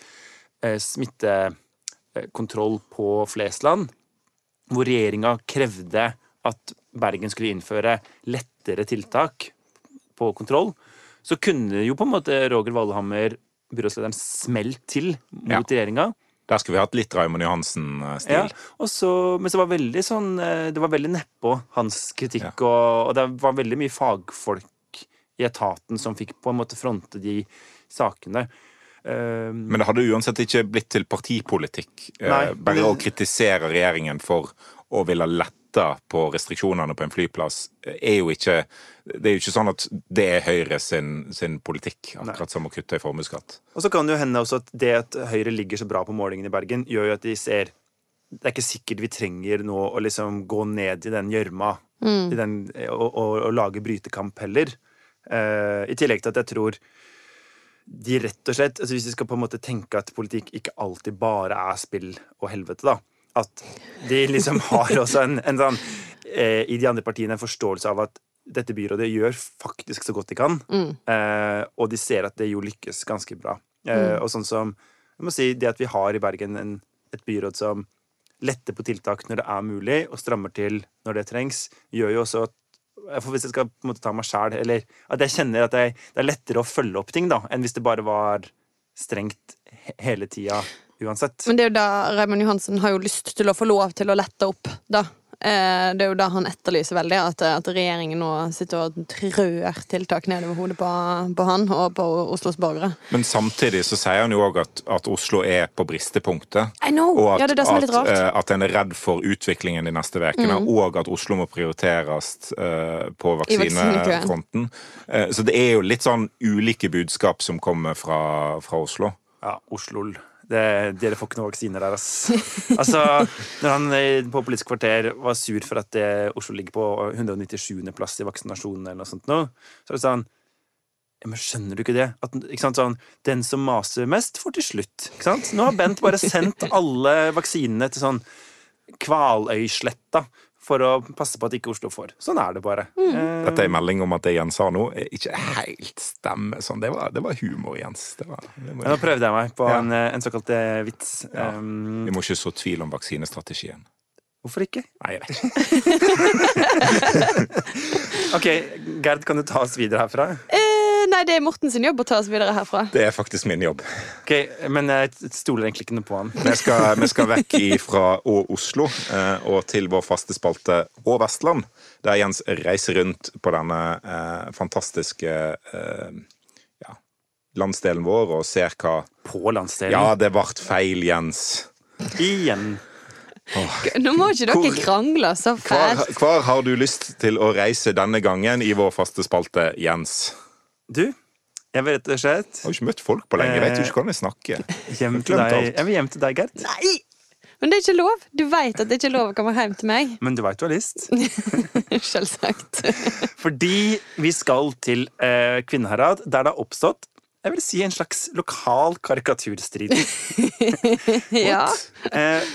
eh, 0.65 0.79
smittekontroll 0.81 2.79
på 2.93 3.09
Flesland, 3.29 3.91
hvor 4.73 4.89
regjeringa 4.89 5.35
krevde 5.45 6.07
at 6.43 6.73
Bergen 6.93 7.29
skulle 7.29 7.53
innføre 7.53 7.99
lettere 8.29 8.85
tiltak 8.89 9.51
på 10.17 10.31
kontroll, 10.37 10.73
så 11.23 11.37
kunne 11.39 11.85
jo 11.87 11.95
på 11.95 12.03
en 12.07 12.11
måte 12.17 12.37
Roger 12.51 12.75
Valhammer 12.75 13.37
byrådslederen 13.73 14.13
smelt 14.17 14.81
til 14.91 15.13
mot 15.31 15.49
Ja. 15.55 15.61
regjeringa. 15.63 16.09
Der 16.51 16.59
skulle 16.59 16.75
vi 16.75 16.81
hatt 16.83 16.95
litt 16.99 17.15
Raymond 17.15 17.41
Johansen-stil. 17.45 18.51
Ja, 18.51 18.87
så, 18.91 19.39
men 19.39 19.49
så 19.49 19.61
var 19.61 19.69
veldig 19.71 20.01
sånn 20.03 20.33
eh, 20.43 20.71
Det 20.75 20.81
var 20.83 20.91
veldig 20.91 21.13
nedpå, 21.15 21.53
hans 21.77 22.11
kritikk, 22.19 22.59
og, 22.61 23.07
og 23.07 23.13
det 23.15 23.23
var 23.41 23.55
veldig 23.55 23.77
mye 23.79 23.93
fagfolk 23.95 24.67
i 25.39 25.47
etaten 25.47 25.97
som 25.97 26.13
fikk 26.19 26.35
på 26.43 26.51
en 26.51 26.59
måte 26.59 26.75
fronte 26.77 27.17
de 27.23 27.39
sakene. 27.89 28.43
Eh, 29.07 29.49
Men 29.55 29.79
det 29.79 29.87
hadde 29.87 30.03
uansett 30.11 30.43
ikke 30.43 30.65
blitt 30.67 30.89
til 30.93 31.07
partipolitikk. 31.09 32.09
eh, 32.19 32.29
Nei, 32.29 32.43
Bare 32.53 32.75
det, 32.83 32.85
å 32.91 32.99
kritisere 32.99 33.71
regjeringen 33.71 34.19
for 34.21 34.51
å 34.93 35.05
ville 35.07 35.25
lette 35.25 35.55
på 36.09 36.25
restriksjonene 36.33 36.95
på 36.95 37.05
en 37.05 37.13
flyplass, 37.13 37.67
eh, 37.85 37.97
er 38.01 38.17
jo 38.19 38.31
ikke 38.33 38.63
Det 39.03 39.27
er 39.27 39.33
jo 39.33 39.41
ikke 39.41 39.51
sånn 39.51 39.67
at 39.67 39.85
det 39.91 40.25
er 40.31 40.45
Høyre 40.45 40.77
sin, 40.79 41.33
sin 41.35 41.57
politikk, 41.59 42.13
akkurat 42.23 42.49
som 42.49 42.63
å 42.63 42.71
kutte 42.71 42.95
i 42.95 43.01
formuesskatt. 43.03 43.57
Og 43.75 43.83
så 43.83 43.89
kan 43.91 44.07
det 44.07 44.13
jo 44.15 44.19
hende 44.21 44.39
også 44.39 44.61
at 44.61 44.69
det 44.71 44.93
at 44.95 45.17
Høyre 45.27 45.51
ligger 45.51 45.81
så 45.81 45.87
bra 45.89 46.05
på 46.07 46.15
målingene 46.15 46.47
i 46.47 46.53
Bergen, 46.53 46.85
gjør 46.87 47.09
jo 47.09 47.15
at 47.17 47.25
de 47.25 47.35
ser 47.35 47.73
Det 48.31 48.47
er 48.47 48.53
ikke 48.55 48.65
sikkert 48.65 49.01
vi 49.03 49.11
trenger 49.11 49.63
nå 49.67 49.75
å 49.91 49.99
liksom 49.99 50.45
gå 50.47 50.63
ned 50.65 51.05
i 51.05 51.11
den 51.11 51.29
gjørma 51.29 51.75
mm. 52.01 52.31
og, 52.89 53.09
og, 53.11 53.33
og 53.43 53.53
lage 53.53 53.83
brytekamp 53.83 54.39
heller. 54.39 54.71
Eh, 55.29 55.83
I 55.91 55.95
tillegg 55.99 56.23
til 56.23 56.31
at 56.31 56.39
jeg 56.41 56.51
tror 56.55 56.79
de 57.83 58.19
rett 58.23 58.49
og 58.49 58.55
slett 58.55 58.79
altså 58.79 58.95
Hvis 58.95 59.09
vi 59.09 59.13
skal 59.15 59.27
på 59.27 59.35
en 59.35 59.43
måte 59.43 59.59
tenke 59.63 59.99
at 59.99 60.13
politikk 60.15 60.53
ikke 60.55 60.75
alltid 60.79 61.17
bare 61.19 61.57
er 61.71 61.79
spill 61.79 62.13
og 62.39 62.49
helvete, 62.51 62.87
da. 62.87 62.97
At 63.35 63.63
de 64.09 64.25
liksom 64.29 64.59
har 64.69 64.93
også 65.01 65.23
en, 65.25 65.39
en 65.41 65.57
sånn 65.59 65.77
eh, 66.29 66.63
I 66.69 66.77
de 66.77 66.87
andre 66.89 67.03
partiene 67.05 67.33
en 67.37 67.41
forståelse 67.41 67.89
av 67.89 68.03
at 68.05 68.19
dette 68.43 68.75
byrådet 68.75 69.07
gjør 69.07 69.31
faktisk 69.63 70.03
så 70.03 70.11
godt 70.13 70.33
de 70.33 70.35
kan. 70.35 70.57
Eh, 71.07 71.61
og 71.79 71.89
de 71.89 71.97
ser 71.97 72.25
at 72.27 72.35
det 72.37 72.49
jo 72.51 72.59
lykkes 72.63 73.05
ganske 73.07 73.37
bra. 73.39 73.55
Eh, 73.87 74.17
Og 74.21 74.29
sånn 74.31 74.43
som 74.47 74.73
jeg 75.17 75.25
må 75.27 75.31
si, 75.31 75.53
Det 75.53 75.69
at 75.69 75.79
vi 75.79 75.85
har 75.87 76.15
i 76.15 76.19
Bergen 76.19 76.57
en, 76.59 76.73
et 77.13 77.23
byråd 77.25 77.55
som 77.55 77.85
letter 78.43 78.75
på 78.75 78.83
tiltak 78.83 79.21
når 79.29 79.39
det 79.39 79.45
er 79.47 79.61
mulig, 79.63 79.99
og 80.11 80.19
strammer 80.19 80.51
til 80.51 80.81
når 81.07 81.13
det 81.21 81.27
trengs, 81.29 81.69
gjør 81.95 82.11
jo 82.17 82.21
også 82.25 82.43
at 82.49 82.53
for 83.23 83.31
Hvis 83.33 83.43
jeg 83.47 83.51
skal 83.53 83.65
på 83.67 83.83
en 83.87 83.89
måte 83.89 84.01
ta 84.03 84.11
meg 84.15 84.23
sjæl, 84.27 84.53
eller 84.59 84.83
at 85.11 85.19
jeg 85.23 85.31
kjenner 85.33 85.65
at 85.65 85.73
jeg, 85.75 85.95
det 86.13 86.21
er 86.21 86.27
lettere 86.27 86.61
å 86.61 86.67
følge 86.67 86.99
opp 87.01 87.09
ting, 87.11 87.25
da, 87.31 87.41
enn 87.51 87.63
hvis 87.65 87.73
det 87.75 87.83
bare 87.83 88.03
var 88.05 88.45
strengt 88.95 89.55
hele 89.99 90.27
tida 90.31 90.59
uansett. 91.07 91.47
Men 91.47 91.59
det 91.59 91.65
er 91.67 91.71
jo 91.71 91.77
da 91.79 91.89
Raymond 92.17 92.45
Johansen 92.45 92.79
har 92.83 92.95
jo 92.95 93.03
lyst 93.03 93.35
til 93.37 93.51
å 93.51 93.57
få 93.57 93.67
lov 93.69 93.93
til 93.97 94.09
å 94.13 94.17
lette 94.17 94.49
opp, 94.49 94.71
da. 94.87 95.05
Eh, 95.43 95.91
Det 95.97 96.05
er 96.05 96.07
jo 96.07 96.15
da 96.15 96.29
han 96.31 96.45
etterlyser 96.47 96.95
veldig, 96.95 97.17
at, 97.19 97.41
at 97.43 97.67
regjeringen 97.67 98.21
nå 98.21 98.29
sitter 98.55 98.85
og 98.85 98.99
trør 99.11 99.75
tiltak 99.91 100.29
nedover 100.31 100.55
hodet 100.55 100.77
på, 100.79 100.91
på 101.35 101.47
han 101.49 101.65
og 101.67 101.97
på 101.97 102.05
Oslos 102.31 102.55
borgere. 102.55 102.93
Men 103.11 103.25
samtidig 103.27 103.81
så 103.83 103.99
sier 103.99 104.21
han 104.23 104.31
jo 104.31 104.39
òg 104.45 104.61
at, 104.63 104.83
at 104.87 105.09
Oslo 105.11 105.41
er 105.43 105.67
på 105.67 105.83
bristepunktet. 105.89 106.79
Og 106.79 107.27
at, 107.33 107.43
ja, 107.43 107.49
det 107.49 107.57
er 107.57 107.59
det 107.59 107.67
som 107.67 107.75
er 107.75 107.83
litt 107.83 107.91
at, 107.91 107.97
rart. 107.97 108.13
Mm. 108.13 108.23
eh, 108.23 108.39
at 108.39 108.55
en 108.55 108.63
er 108.69 108.75
redd 108.77 108.95
for 108.95 109.27
utviklingen 109.33 109.89
de 109.89 109.95
neste 109.99 110.23
ukene, 110.23 110.61
og 110.63 111.01
at 111.03 111.11
Oslo 111.11 111.35
må 111.41 111.49
prioriteres 111.51 112.53
eh, 112.55 113.09
på 113.19 113.35
vaksinefronten. 113.43 114.69
Eh, 115.09 115.27
så 115.35 115.43
det 115.43 115.59
er 115.59 115.73
jo 115.75 115.83
litt 115.83 116.07
sånn 116.07 116.29
ulike 116.39 116.87
budskap 116.93 117.43
som 117.43 117.59
kommer 117.59 117.99
fra, 117.99 118.61
fra 118.63 118.85
Oslo. 118.85 119.11
Ja, 119.43 119.57
Oslo. 119.75 120.13
Det, 120.53 120.65
dere 121.01 121.17
får 121.17 121.29
ikke 121.29 121.39
noen 121.39 121.49
vaksiner 121.49 121.83
der, 121.83 121.95
ass. 121.97 122.07
Altså, 122.77 123.01
når 123.63 123.73
han 123.73 123.97
eh, 123.97 124.21
på 124.29 124.43
Politisk 124.45 124.69
kvarter 124.69 125.09
var 125.17 125.35
sur 125.39 125.65
for 125.65 125.81
at 125.81 125.89
det, 125.95 126.07
Oslo 126.39 126.55
ligger 126.57 126.75
på 126.75 126.85
197. 127.09 127.81
plass 127.97 128.19
i 128.21 128.27
vaksinasjonen 128.27 128.87
eller 128.87 129.01
noe 129.01 129.09
sånt 129.09 129.29
nå, 129.31 129.43
så 129.83 129.91
sa 129.91 129.97
det 129.97 130.05
sånn 130.05 130.25
ja, 131.23 131.29
men 131.31 131.39
skjønner 131.39 131.79
du 131.79 131.85
ikke 131.85 131.95
det? 131.95 132.09
At, 132.19 132.33
ikke 132.35 132.59
sant, 132.65 132.79
sånn, 132.79 132.97
Den 133.23 133.45
som 133.47 133.61
maser 133.63 134.09
mest, 134.11 134.41
får 134.43 134.57
til 134.57 134.65
slutt. 134.67 135.05
Ikke 135.13 135.23
sant? 135.29 135.53
Nå 135.55 135.69
har 135.69 135.77
Bent 135.79 136.01
bare 136.03 136.19
sendt 136.19 136.65
alle 136.67 137.31
vaksinene 137.35 137.87
til 137.93 138.03
sånn 138.03 138.19
Kvaløysletta 138.99 140.25
for 140.63 140.79
å 140.79 140.91
passe 141.17 141.37
på 141.39 141.45
at 141.49 141.53
ikke 141.57 141.71
Oslo 141.73 141.89
får. 141.91 142.13
Sånn 142.23 142.39
er 142.39 142.53
det 142.55 142.61
bare. 142.63 142.85
Mm. 142.95 143.43
Dette 143.49 143.61
er 143.65 143.67
en 143.67 143.73
melding 143.75 144.01
om 144.05 144.13
at 144.15 144.23
det 144.23 144.33
Jens 144.37 144.55
sa 144.61 144.69
nå, 144.71 144.85
er 144.95 145.09
ikke 145.11 145.35
helt 145.57 145.99
stemmer 145.99 146.61
sånn. 146.63 146.79
Det 146.83 146.89
var, 146.93 147.11
det 147.11 147.23
var 147.25 147.35
humor, 147.41 147.75
Jens. 147.79 148.05
Det 148.19 148.27
var, 148.29 148.39
det 148.55 148.77
var, 148.77 148.87
nå 148.93 148.97
prøvde 149.01 149.27
jeg 149.27 149.35
meg 149.35 149.55
på 149.59 149.67
Ja. 149.69 149.79
en, 149.81 149.91
eh, 149.91 150.09
en 150.15 150.23
såkalt 150.23 150.49
eh, 150.55 150.79
vits. 150.87 151.25
Ja. 151.33 151.49
Um, 151.57 152.05
vi 152.07 152.15
må 152.15 152.23
ikke 152.23 152.39
så 152.39 152.51
tvil 152.55 152.81
om 152.87 152.93
vaksinestrategien. 152.95 153.83
hvorfor 154.43 154.63
ikke? 154.65 154.81
Nei, 155.03 155.13
jeg 155.15 155.21
vet 155.23 155.29
ikke. 155.37 156.63
Ok, 158.35 158.47
Gerd, 159.05 159.23
kan 159.27 159.37
du 159.39 159.43
ta 159.47 159.61
oss 159.63 159.77
videre 159.79 160.03
herfra? 160.03 160.25
Nei, 161.13 161.21
det 161.29 161.35
er 161.37 161.43
Morten 161.45 161.69
sin 161.69 161.83
jobb 161.85 161.99
å 162.01 162.05
ta 162.09 162.17
oss 162.17 162.29
videre 162.31 162.53
herfra. 162.55 162.87
Det 162.93 163.03
er 163.05 163.11
faktisk 163.13 163.45
min 163.49 163.61
jobb. 163.61 163.83
Ok, 164.23 164.31
Men 164.73 164.89
jeg 164.89 165.11
stoler 165.35 165.67
egentlig 165.67 165.85
ikke 165.85 165.97
noe 165.99 166.07
på 166.07 166.17
han. 166.17 166.31
Vi 166.33 166.55
skal, 166.57 166.95
vi 166.97 167.09
skal 167.11 167.27
vekk 167.29 167.55
ifra 167.59 168.05
og 168.25 168.49
Oslo 168.55 168.87
eh, 168.89 169.45
og 169.51 169.61
til 169.69 169.89
vår 169.93 170.01
faste 170.05 170.33
spalte 170.33 170.79
Og 171.05 171.19
Vestland, 171.21 171.67
der 172.05 172.17
Jens 172.21 172.41
reiser 172.63 172.97
rundt 173.01 173.29
på 173.43 173.53
denne 173.53 173.81
eh, 174.01 174.47
fantastiske 174.57 175.35
eh, 175.53 176.17
ja, 176.83 176.95
landsdelen 177.61 178.03
vår 178.07 178.33
og 178.39 178.47
ser 178.49 178.73
hva 178.81 179.03
På 179.29 179.53
landsdelen. 179.53 179.93
Ja, 179.93 180.15
det 180.17 180.33
ble 180.33 180.47
feil, 180.65 181.05
Jens. 181.05 181.43
Igjen. 182.17 182.73
Nå 183.99 184.13
må 184.17 184.29
ikke 184.31 184.47
dere 184.47 184.55
Hvor- 184.55 184.77
krangle 184.81 185.33
så 185.37 185.53
fælt. 185.59 186.15
hvor 186.17 186.41
har 186.47 186.61
du 186.63 186.73
lyst 186.79 187.19
til 187.19 187.37
å 187.37 187.51
reise 187.53 187.93
denne 187.93 188.21
gangen 188.23 188.63
i 188.63 188.71
vår 188.73 188.89
faste 188.95 189.23
spalte, 189.27 189.73
Jens? 189.77 190.31
Du, 190.93 191.07
jeg 191.73 191.85
vil 191.87 191.95
rett 191.95 192.09
og 192.13 192.19
slett 192.21 192.59
Jeg 192.59 192.67
har 192.67 192.75
ikke 192.75 192.85
møtt 192.91 193.01
folk 193.01 193.25
på 193.31 193.39
lenge. 193.41 193.55
Jeg 193.57 193.63
vet 193.63 193.79
jo 193.79 193.85
ikke 193.87 193.97
hvordan 193.97 194.13
jeg 194.13 194.19
snakker. 194.19 194.67
hjem 194.99 195.17
til 195.25 195.39
deg. 195.41 195.55
Jeg 195.71 195.87
vil 195.87 195.95
hjem 195.97 196.09
til 196.13 196.23
deg, 196.23 196.41
Gerd. 196.41 196.63
Nei! 196.67 196.93
Men 197.63 197.71
det 197.71 197.77
er 197.77 197.83
ikke 197.85 197.95
lov. 197.95 198.25
Du 198.35 198.43
vet 198.51 198.81
at 198.83 198.89
det 198.89 198.99
ikke 198.99 199.07
er 199.07 199.15
lov 199.15 199.31
å 199.31 199.35
komme 199.37 199.53
hjem 199.55 199.73
til 199.79 199.89
meg. 199.89 200.11
Men 200.25 200.37
du 200.37 200.43
veit 200.45 200.59
du 200.59 200.67
har 200.67 200.73
lyst. 200.73 201.07
Selvsagt. 202.13 202.83
Fordi 203.43 203.97
vi 204.21 204.33
skal 204.35 204.73
til 204.83 205.07
eh, 205.23 205.63
Kvinnherad, 205.65 206.25
der 206.27 206.45
det 206.45 206.53
har 206.53 206.61
oppstått 206.61 207.07
jeg 207.43 207.51
vil 207.51 207.59
si 207.59 207.81
en 207.83 207.91
slags 207.91 208.29
lokal 208.37 208.93
karikaturstrid. 209.03 209.91
ja. 211.35 211.65
Eh, 212.07 212.45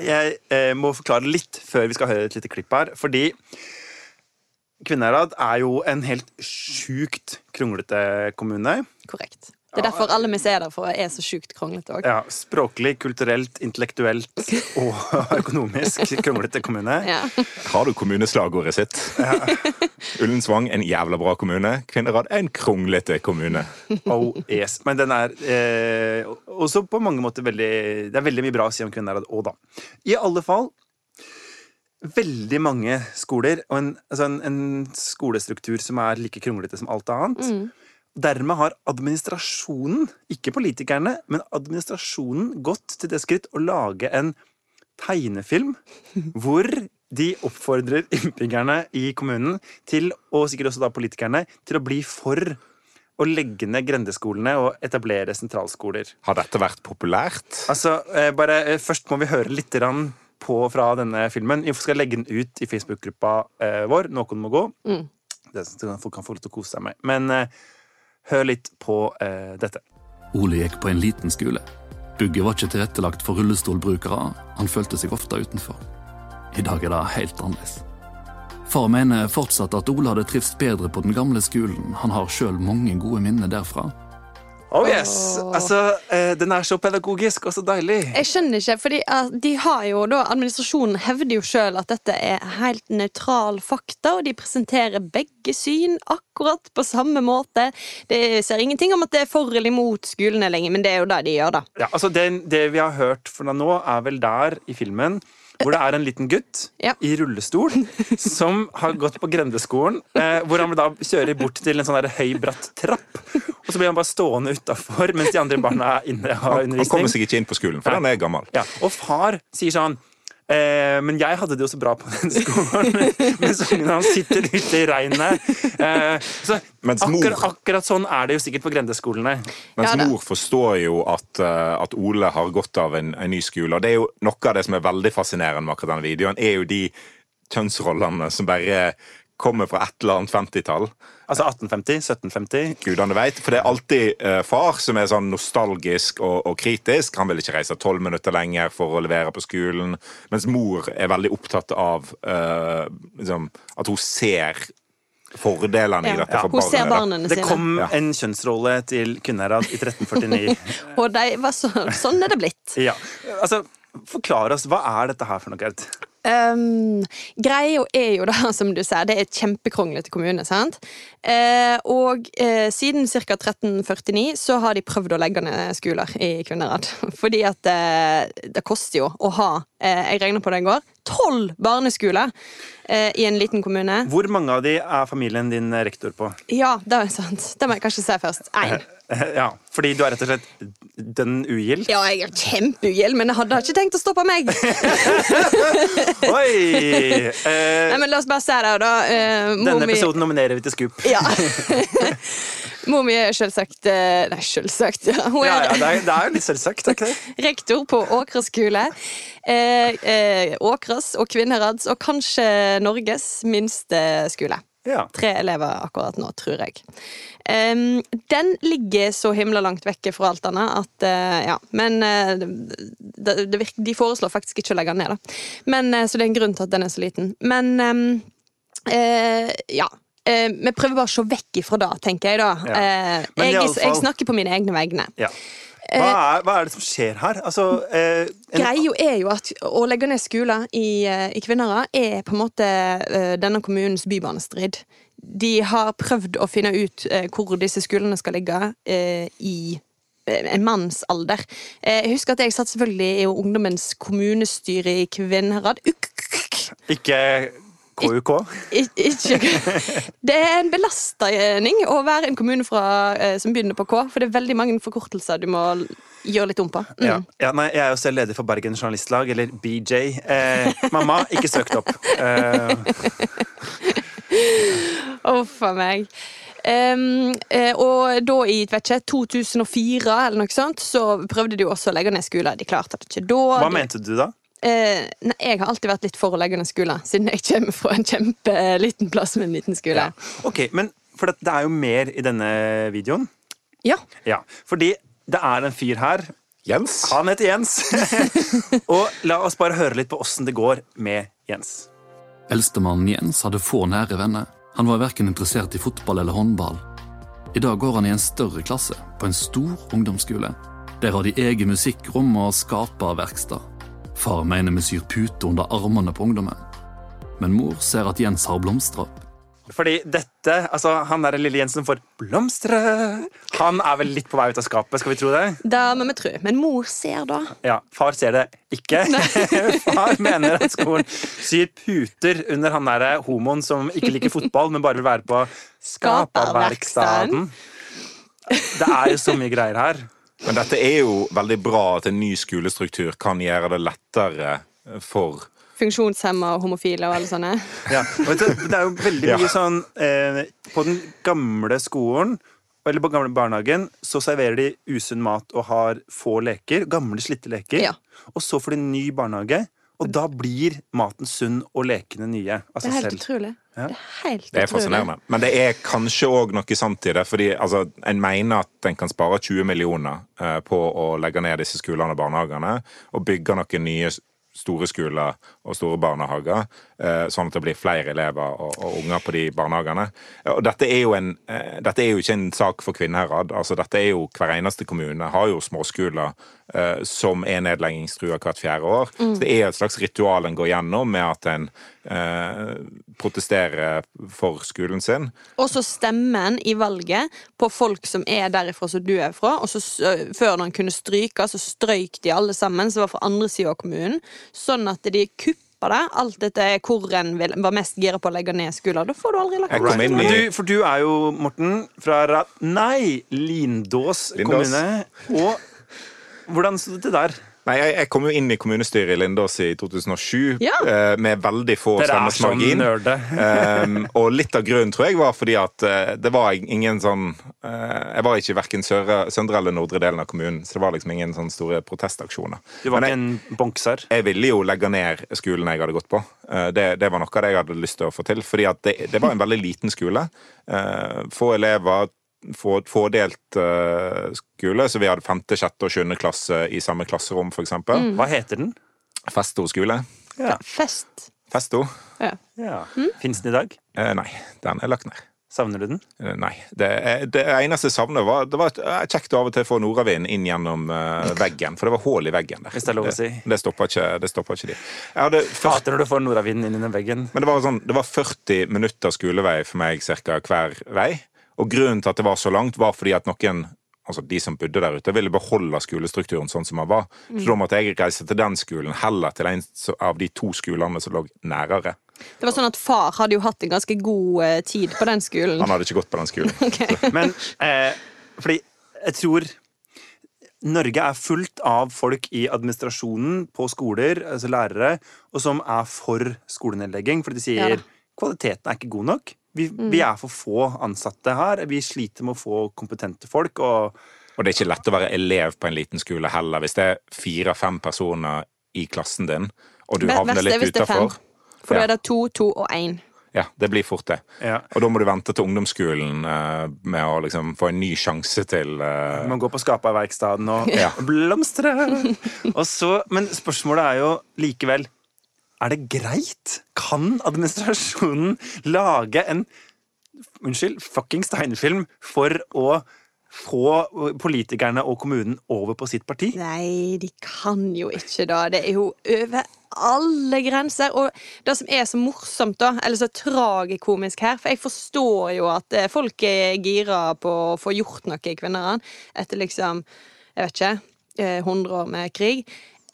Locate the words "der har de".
311.00-311.32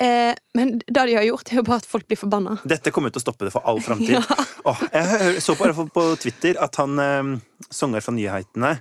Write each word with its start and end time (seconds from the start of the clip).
Eh, 0.03 0.35
Men 0.59 0.75
det 0.83 0.93
de 0.99 1.15
har 1.15 1.27
gjort, 1.29 1.53
er 1.53 1.61
jo 1.61 1.67
bare 1.69 1.81
at 1.83 1.87
folk 1.88 2.09
blir 2.11 2.19
forbanna. 2.21 2.57
Dette 2.69 2.91
kommer 2.95 3.12
til 3.12 3.23
å 3.23 3.25
stoppe 3.27 3.47
det 3.47 3.53
for 3.55 3.65
all 3.69 3.79
framtid. 3.85 4.19
Åh, 4.69 4.83
jeg 4.93 5.43
så 5.45 5.55
bare 5.59 5.87
på 5.95 6.05
Twitter 6.23 6.59
at 6.62 6.77
han 6.81 6.99
eh, 7.03 7.31
sanger 7.71 8.05
fra 8.05 8.15
Nyhetene 8.17 8.75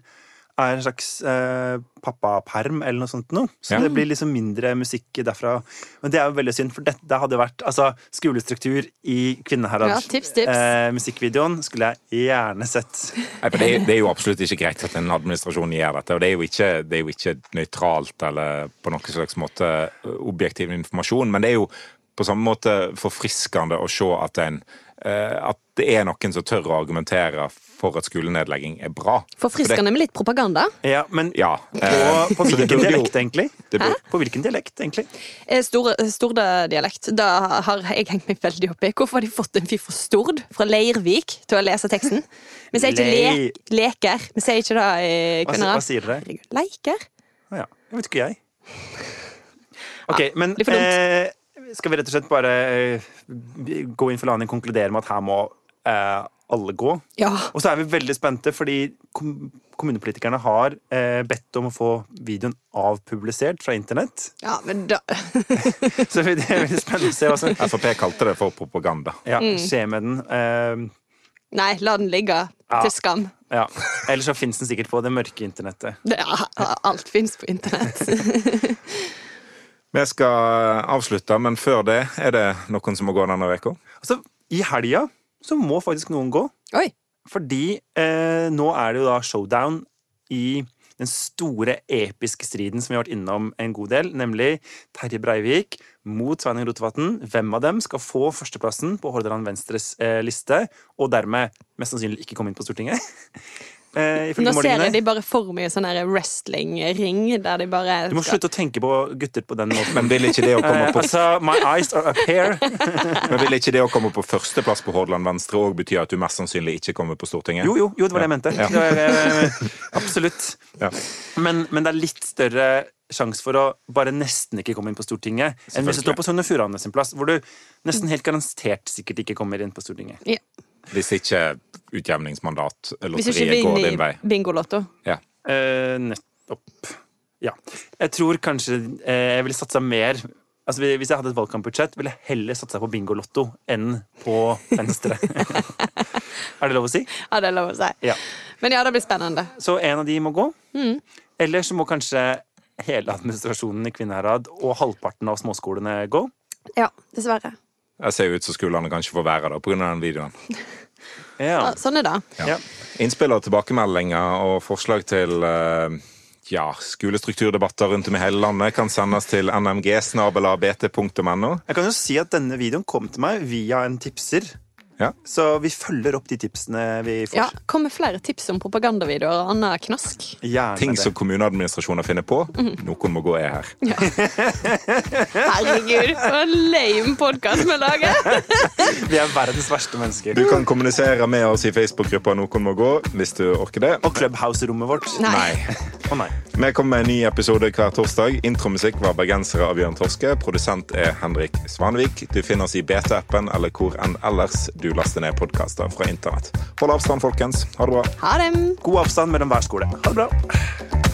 er 0.59 0.73
en 0.75 0.81
slags 0.83 1.21
eh, 1.23 1.77
pappaperm 2.03 2.81
eller 2.83 2.99
noe 2.99 3.07
sånt 3.11 3.31
noe. 3.31 3.47
Så 3.61 3.75
Ja. 3.75 3.79
det 3.79 3.91
blir 3.93 4.05
liksom 4.09 4.31
mindre 4.33 4.73
musikk 4.75 5.21
derfra. 5.23 5.61
Men 6.01 6.11
det 6.11 6.19
er 6.19 6.27
jo 6.29 6.35
veldig 6.39 6.53
synd, 6.53 6.73
for 6.73 6.81
dette 6.83 7.19
hadde 7.21 7.37
vært 7.39 7.63
altså, 7.65 7.91
skolestruktur 8.11 8.87
i 9.05 9.37
Kvinneherad. 9.47 9.89
Ja, 9.89 9.99
tips, 10.01 10.33
tips. 10.33 10.47
Eh, 10.51 10.89
musikkvideoen 10.91 11.61
skulle 11.63 11.93
jeg 12.11 12.27
gjerne 12.27 12.67
sett. 12.67 13.13
Nei, 13.41 13.49
for 13.49 13.57
det, 13.57 13.69
er- 13.75 13.85
det 13.85 13.95
er 13.95 14.01
jo 14.03 14.09
absolutt 14.11 14.39
ikke 14.45 14.59
greit 14.65 14.83
at 14.83 14.95
en 14.95 15.09
administrasjon 15.11 15.71
gjør 15.77 15.93
dette. 16.01 16.13
Og 16.13 16.19
det 16.21 16.27
er 16.29 16.35
jo 16.35 16.45
ikke, 16.47 16.69
det 16.89 16.99
er 16.99 17.03
jo 17.05 17.15
ikke 17.15 17.35
nøytralt 17.57 18.27
eller 18.31 18.69
på 18.83 18.91
noen 18.93 19.01
slags 19.15 19.37
måte 19.37 19.71
objektiv 20.19 20.71
informasjon, 20.71 21.31
men 21.31 21.41
det 21.41 21.51
er 21.53 21.59
jo 21.61 21.69
på 22.17 22.25
samme 22.27 22.43
måte 22.43 22.73
forfriskende 22.99 23.77
å 23.79 23.87
se 23.89 24.05
at, 24.21 24.37
en, 24.43 24.57
eh, 25.05 25.37
at 25.41 25.57
det 25.79 25.87
er 25.95 26.03
noen 26.05 26.33
som 26.35 26.43
tør 26.43 26.67
å 26.67 26.75
argumentere 26.81 27.47
for 27.49 27.61
at 27.97 28.05
skolenedlegging 28.05 28.77
er 28.83 28.89
bra. 28.89 29.19
For 29.37 29.49
det- 29.49 29.67
Forfriskende 29.67 29.91
med 29.91 29.99
litt 29.99 30.13
propaganda. 30.13 30.67
Ja, 30.83 31.03
men 31.09 31.31
Ja. 31.35 31.57
på, 31.73 31.81
eh, 31.81 32.27
på 32.35 32.45
hvilken 32.45 32.67
dialekt, 32.81 33.15
egentlig? 33.15 33.49
det 33.71 33.81
På 34.11 34.17
hvilken 34.21 34.41
dialekt, 34.43 34.75
egentlig? 34.79 35.07
Eh, 35.47 35.61
Store, 35.61 35.95
Storde-dialekt. 35.97 37.15
Da 37.15 37.61
har 37.61 37.81
jeg 37.81 38.07
hengt 38.07 38.27
meg 38.27 38.39
veldig 38.39 38.69
opp 38.71 38.83
i. 38.83 38.91
Hvorfor 38.93 39.13
har 39.19 39.21
de 39.21 39.27
fått 39.27 39.55
en 39.55 39.65
fyr 39.65 39.79
fra 39.79 39.91
Stord, 39.93 40.43
fra 40.53 40.65
Leirvik, 40.65 41.39
til 41.47 41.57
å 41.57 41.63
lese 41.63 41.89
teksten? 41.89 42.23
Vi 42.71 42.79
sier 42.79 42.91
ikke 42.93 43.05
le 43.09 43.51
leker. 43.75 44.19
Vi 44.35 44.41
sier 44.41 44.61
ikke 44.61 44.75
det 44.77 44.89
i 45.03 45.45
Hva, 45.45 45.73
hva 45.75 45.81
sier 45.81 46.01
dere? 46.01 46.37
Leiker? 46.51 46.99
Å 47.51 47.57
ja. 47.57 47.65
Jeg 47.91 47.97
vet 47.97 48.07
ikke, 48.11 48.27
jeg. 48.27 48.37
Ok, 50.09 50.21
men 50.35 50.55
for 50.55 50.71
dumt. 50.71 50.81
eh, 50.81 51.29
skal 51.77 51.91
vi 51.91 51.97
rett 51.97 52.07
og 52.09 52.13
slett 52.15 52.29
bare 52.29 52.51
eh, 52.51 52.99
gå 53.95 54.11
inn 54.11 54.17
for 54.19 54.27
landing 54.31 54.49
og 54.49 54.55
konkludere 54.61 54.91
med 54.91 55.03
at 55.05 55.09
her 55.13 55.21
må 55.23 55.37
eh, 55.87 56.23
alle 56.51 56.73
gå? 56.77 56.93
Ja. 57.21 57.31
Og 57.55 57.61
så 57.63 57.71
er 57.71 57.81
vi 57.81 57.87
veldig 57.97 58.15
spente, 58.17 58.51
fordi 58.55 58.79
kom 59.15 59.51
kommunepolitikerne 59.81 60.37
har 60.43 60.75
eh, 60.93 61.23
bedt 61.25 61.57
om 61.57 61.71
å 61.71 61.73
få 61.73 61.87
videoen 62.21 62.53
avpublisert 62.77 63.63
fra 63.65 63.73
internett. 63.73 64.27
ja, 64.43 64.59
men 64.67 64.83
da 64.91 64.99
Så 66.11 66.21
det 66.21 66.35
er 66.45 66.67
veldig 66.67 66.81
spennende 66.83 67.09
å 67.09 67.15
se 67.17 67.31
hva 67.31 67.37
som 67.41 67.55
Frp 67.57 67.87
kalte 67.97 68.27
det 68.29 68.35
for 68.37 68.53
propaganda. 68.53 69.15
ja, 69.25 69.39
Mm. 69.41 69.57
skje 69.57 69.85
med 69.89 70.03
den. 70.05 70.19
Eh, 70.29 70.83
Nei, 71.57 71.71
la 71.81 71.97
den 71.97 72.11
ligge. 72.13 72.37
Ja. 72.71 72.81
Til 72.85 72.91
skam. 72.93 73.25
ja. 73.51 73.65
Eller 74.07 74.23
så 74.23 74.35
fins 74.37 74.61
den 74.61 74.69
sikkert 74.69 74.87
på 74.91 75.01
det 75.03 75.09
mørke 75.11 75.43
internettet. 75.43 75.97
Ja, 76.07 76.37
alt 76.87 77.09
fins 77.09 77.33
på 77.41 77.49
internett. 77.49 78.05
Vi 79.91 80.05
skal 80.07 80.85
avslutte, 80.87 81.35
men 81.43 81.57
før 81.59 81.81
det 81.83 81.97
er 82.21 82.31
det 82.31 82.45
noen 82.71 82.95
som 82.95 83.09
må 83.09 83.15
gå 83.17 83.25
denne 83.27 83.49
uka. 83.51 83.73
Altså, 83.99 84.21
I 84.53 84.61
helga 84.69 85.07
så 85.45 85.57
må 85.59 85.79
faktisk 85.83 86.11
noen 86.13 86.31
gå. 86.33 86.45
Oi. 86.77 86.87
Fordi 87.29 87.65
eh, 87.77 88.47
nå 88.53 88.69
er 88.73 88.93
det 88.93 89.01
jo 89.01 89.09
da 89.09 89.17
showdown 89.25 89.81
i 90.33 90.61
den 91.01 91.09
store, 91.09 91.79
episke 91.89 92.45
striden 92.45 92.81
som 92.81 92.93
vi 92.93 92.97
har 92.97 93.03
vært 93.03 93.15
innom 93.15 93.49
en 93.61 93.73
god 93.73 93.89
del, 93.93 94.11
nemlig 94.17 94.51
Terje 94.93 95.17
Breivik 95.21 95.79
mot 96.05 96.41
Sveinung 96.41 96.67
Rotevatn. 96.69 97.15
Hvem 97.25 97.57
av 97.57 97.63
dem 97.65 97.81
skal 97.81 98.01
få 98.03 98.29
førsteplassen 98.35 98.99
på 99.01 99.13
Hordaland 99.13 99.47
Venstres 99.49 99.95
eh, 100.01 100.19
liste, 100.25 100.67
og 101.01 101.11
dermed 101.13 101.57
mest 101.81 101.95
sannsynlig 101.95 102.21
ikke 102.21 102.37
komme 102.37 102.53
inn 102.53 102.57
på 102.57 102.65
Stortinget? 102.67 103.01
Eh, 103.91 104.31
Nå 104.39 104.53
ser 104.55 104.79
jeg 104.79 104.93
de 104.93 105.01
bare 105.03 105.19
for 105.25 105.49
mye 105.55 105.67
sånn 105.71 105.83
wrestling-ring, 106.07 107.25
der 107.43 107.57
de 107.59 107.67
bare 107.67 107.97
Du 108.11 108.15
må 108.15 108.23
slutte 108.23 108.47
å 108.47 108.53
tenke 108.53 108.79
på 108.83 108.91
gutter 109.19 109.43
på 109.43 109.57
den 109.59 109.73
måten. 109.75 109.91
Men 109.97 110.07
vil 110.11 110.29
ikke 110.29 110.45
det 110.45 110.53
å 110.55 110.61
komme 110.63 110.85
Eh, 110.87 110.93
på, 110.95 111.01
altså, 111.03 111.23
my 111.43 111.57
eyes 111.73 111.91
are 111.93 112.13
up 112.13 112.21
here. 112.27 112.55
men 113.31 113.43
vil 113.43 113.57
ikke 113.59 113.73
det 113.75 113.83
å 113.83 113.89
komme 113.91 114.13
på 114.15 114.23
førsteplass 114.23 114.85
på 114.85 114.95
Hordaland 114.95 115.27
Venstre 115.27 115.59
òg 115.59 115.75
bety 115.81 115.99
at 115.99 116.09
du 116.13 116.17
mest 116.21 116.39
sannsynlig 116.39 116.79
ikke 116.79 116.95
kommer 117.01 117.19
på 117.19 117.27
Stortinget? 117.27 117.67
Jo, 117.67 117.75
jo, 117.75 117.91
jo, 117.99 118.07
det 118.07 118.15
var 118.15 118.23
det 118.23 118.29
jeg 118.29 118.35
mente. 118.37 118.55
Ja. 118.55 118.69
Ja. 118.71 119.51
absolutt. 119.99 120.55
Ja. 120.79 120.89
Men, 121.43 121.65
men 121.71 121.83
det 121.83 121.91
er 121.91 121.99
litt 121.99 122.23
større 122.23 122.71
sjanse 123.11 123.43
for 123.43 123.59
å 123.59 123.65
bare 123.91 124.13
nesten 124.15 124.63
ikke 124.63 124.73
komme 124.77 124.93
inn 124.93 124.95
på 124.95 125.03
Stortinget 125.03 125.59
enn 125.75 125.83
hvis 125.83 125.99
du 125.99 126.05
står 126.05 126.15
på 126.15 126.23
Sogn 126.23 126.39
og 126.39 126.47
Fjordane 126.47 126.79
sin 126.79 126.93
plass, 126.95 127.11
hvor 127.11 127.27
du 127.27 127.35
nesten 127.87 128.07
helt 128.07 128.23
garantert 128.23 128.87
sikkert 128.87 129.19
ikke 129.25 129.35
kommer 129.35 129.59
inn 129.59 129.75
på 129.75 129.83
Stortinget. 129.83 130.23
ja. 130.23 130.39
Hvis 130.91 131.11
ikke 131.19 131.41
utjevningsmandat, 131.91 132.93
Hvis 132.97 133.27
ikke 133.29 133.45
lotteriet 133.45 133.65
går 133.65 133.79
din 133.85 133.99
vei. 133.99 134.11
i 134.15 134.27
Bingolotto. 134.33 134.83
Ja. 135.05 135.17
Eh, 135.47 135.97
nettopp. 135.99 136.93
Ja. 137.41 137.55
Jeg 137.99 138.11
tror 138.11 138.37
kanskje 138.37 138.77
eh, 139.05 139.37
jeg 139.37 139.43
ville 139.47 139.57
satsa 139.57 139.81
mer 139.81 140.19
Altså, 140.69 140.83
Hvis 140.85 141.09
jeg 141.09 141.17
hadde 141.17 141.31
et 141.33 141.35
valgkampbudsjett, 141.35 141.95
ville 141.97 142.11
jeg 142.13 142.21
heller 142.29 142.55
satsa 142.55 142.79
på 142.79 142.87
Bingolotto 142.87 143.47
enn 143.67 143.95
på 144.21 144.35
Venstre. 144.69 145.17
er 146.61 146.69
det 146.69 146.75
lov 146.77 146.85
å 146.85 146.91
si? 146.91 147.01
Ja, 147.01 147.41
det 147.41 147.49
er 147.49 147.55
lov 147.57 147.71
å 147.73 147.75
si. 147.75 147.89
Ja. 148.05 148.13
Men 148.61 148.75
ja, 148.77 148.83
det 148.85 148.93
blir 148.93 149.03
spennende. 149.03 149.47
Så 149.59 149.79
en 149.81 150.03
av 150.03 150.05
de 150.07 150.19
må 150.21 150.31
gå. 150.37 150.45
Mm. 150.77 151.01
Eller 151.41 151.65
så 151.65 151.75
må 151.75 151.87
kanskje 151.89 152.21
hele 152.85 153.13
administrasjonen 153.17 153.89
i 153.89 153.93
Kvinnherad 153.95 154.47
og 154.61 154.77
halvparten 154.79 155.33
av 155.33 155.41
småskolene 155.41 156.05
gå. 156.13 156.23
Ja, 156.77 156.91
dessverre. 157.17 157.55
Jeg 158.01 158.15
ser 158.15 158.29
jo 158.29 158.37
ut 158.37 158.47
som 158.47 158.57
skolene 158.57 158.89
kanskje 158.91 159.13
får 159.13 159.27
være 159.27 159.51
der 159.53 159.63
pga. 159.63 159.81
den 159.83 160.05
videoen. 160.05 160.37
Ja. 161.41 161.57
Ja, 161.57 161.69
sånn 161.79 161.97
er 161.97 162.05
det. 162.05 162.11
Ja. 162.37 162.55
Innspill 163.01 163.33
og 163.33 163.39
tilbakemeldinger 163.41 164.43
og 164.45 164.59
forslag 164.61 165.01
til 165.09 165.41
eh, 165.41 165.95
ja, 166.53 166.67
skolestrukturdebatter 166.77 167.89
rundt 167.89 168.11
om 168.11 168.17
i 168.17 168.21
hele 168.21 168.37
landet 168.43 168.75
kan 168.77 168.91
sendes 168.93 169.25
til 169.31 169.49
nmg.bt.no. 169.49 171.49
Jeg 171.65 171.77
kan 171.79 171.87
jo 171.87 171.95
si 171.95 172.19
at 172.21 172.29
denne 172.35 172.59
videoen 172.61 172.85
kom 172.85 173.09
til 173.09 173.25
meg 173.25 173.41
via 173.49 173.81
en 173.87 173.97
tipser. 174.01 174.45
Ja. 175.01 175.11
Så 175.25 175.45
vi 175.63 175.71
følger 175.73 176.15
opp 176.19 176.27
de 176.29 176.37
tipsene 176.37 176.83
vi 177.07 177.15
får. 177.25 177.37
Ja, 177.39 177.47
Kom 177.65 177.83
med 177.87 177.93
flere 177.95 178.19
tips 178.21 178.49
om 178.53 178.59
propagandavideoer 178.61 179.45
og 179.47 179.53
annen 179.55 179.79
knask. 179.81 180.27
Gjerne 180.45 180.77
Ting 180.77 180.93
det. 180.95 181.01
som 181.01 181.15
kommuneadministrasjoner 181.17 182.05
finner 182.05 182.25
på. 182.27 182.43
Noen 182.85 183.15
må 183.15 183.23
gå 183.25 183.33
er 183.39 183.55
her. 183.57 183.71
Herregud, 184.81 186.13
for 186.17 186.37
en 186.41 186.53
lame 186.71 187.15
podkast 187.19 187.65
vi 187.67 187.77
lager! 187.81 188.13
Vi 189.11 189.17
er 189.19 189.31
verdens 189.35 189.69
verste 189.71 189.99
mennesker. 190.01 190.35
Du 190.37 190.45
kan 190.49 190.65
kommunisere 190.67 191.27
med 191.29 191.45
oss 191.47 191.65
i 191.67 191.71
Facebook-gruppa 191.75 192.35
Noen 192.37 192.65
må 192.65 192.73
gå, 192.77 192.91
hvis 193.17 193.33
du 193.37 193.45
orker 193.55 193.83
det. 193.85 193.93
Og 194.07 194.15
Clubhouse-rommet 194.17 194.89
vårt. 194.89 195.07
Nei. 195.23 195.51
Å 196.11 196.17
nei. 196.19 196.29
Vi 196.61 196.71
kommer 196.77 196.97
med 196.99 197.05
en 197.05 197.09
ny 197.11 197.19
episode 197.27 197.69
hver 197.73 197.93
torsdag. 197.95 198.39
Intromusikk 198.47 198.99
var 199.01 199.15
bergensere 199.17 199.65
av 199.69 199.77
Bjørn 199.79 199.95
Torske. 199.97 200.35
Produsent 200.41 200.91
er 200.97 201.15
Henrik 201.21 201.55
Svanvik. 201.71 202.25
Du 202.35 202.41
finner 202.45 202.67
oss 202.67 202.75
i 202.77 202.83
BT-appen 202.85 203.49
eller 203.55 203.71
hvor 203.75 203.95
enn 204.03 204.17
ellers 204.27 204.67
du 204.91 204.97
laster 204.97 205.21
ned 205.21 205.35
podkaster 205.39 205.89
fra 205.89 206.09
internett. 206.09 206.57
Hold 206.79 206.91
avstand, 206.91 207.21
folkens. 207.21 207.67
Ha 207.77 207.85
det 207.85 207.91
bra. 207.91 208.03
Ha 208.19 208.37
det! 208.37 208.75
God 208.81 208.99
avstand 209.05 209.31
mellom 209.31 209.49
hver 209.49 209.61
skole. 209.61 209.87
Ha 209.87 210.01
det 210.03 210.15
bra. 210.15 211.10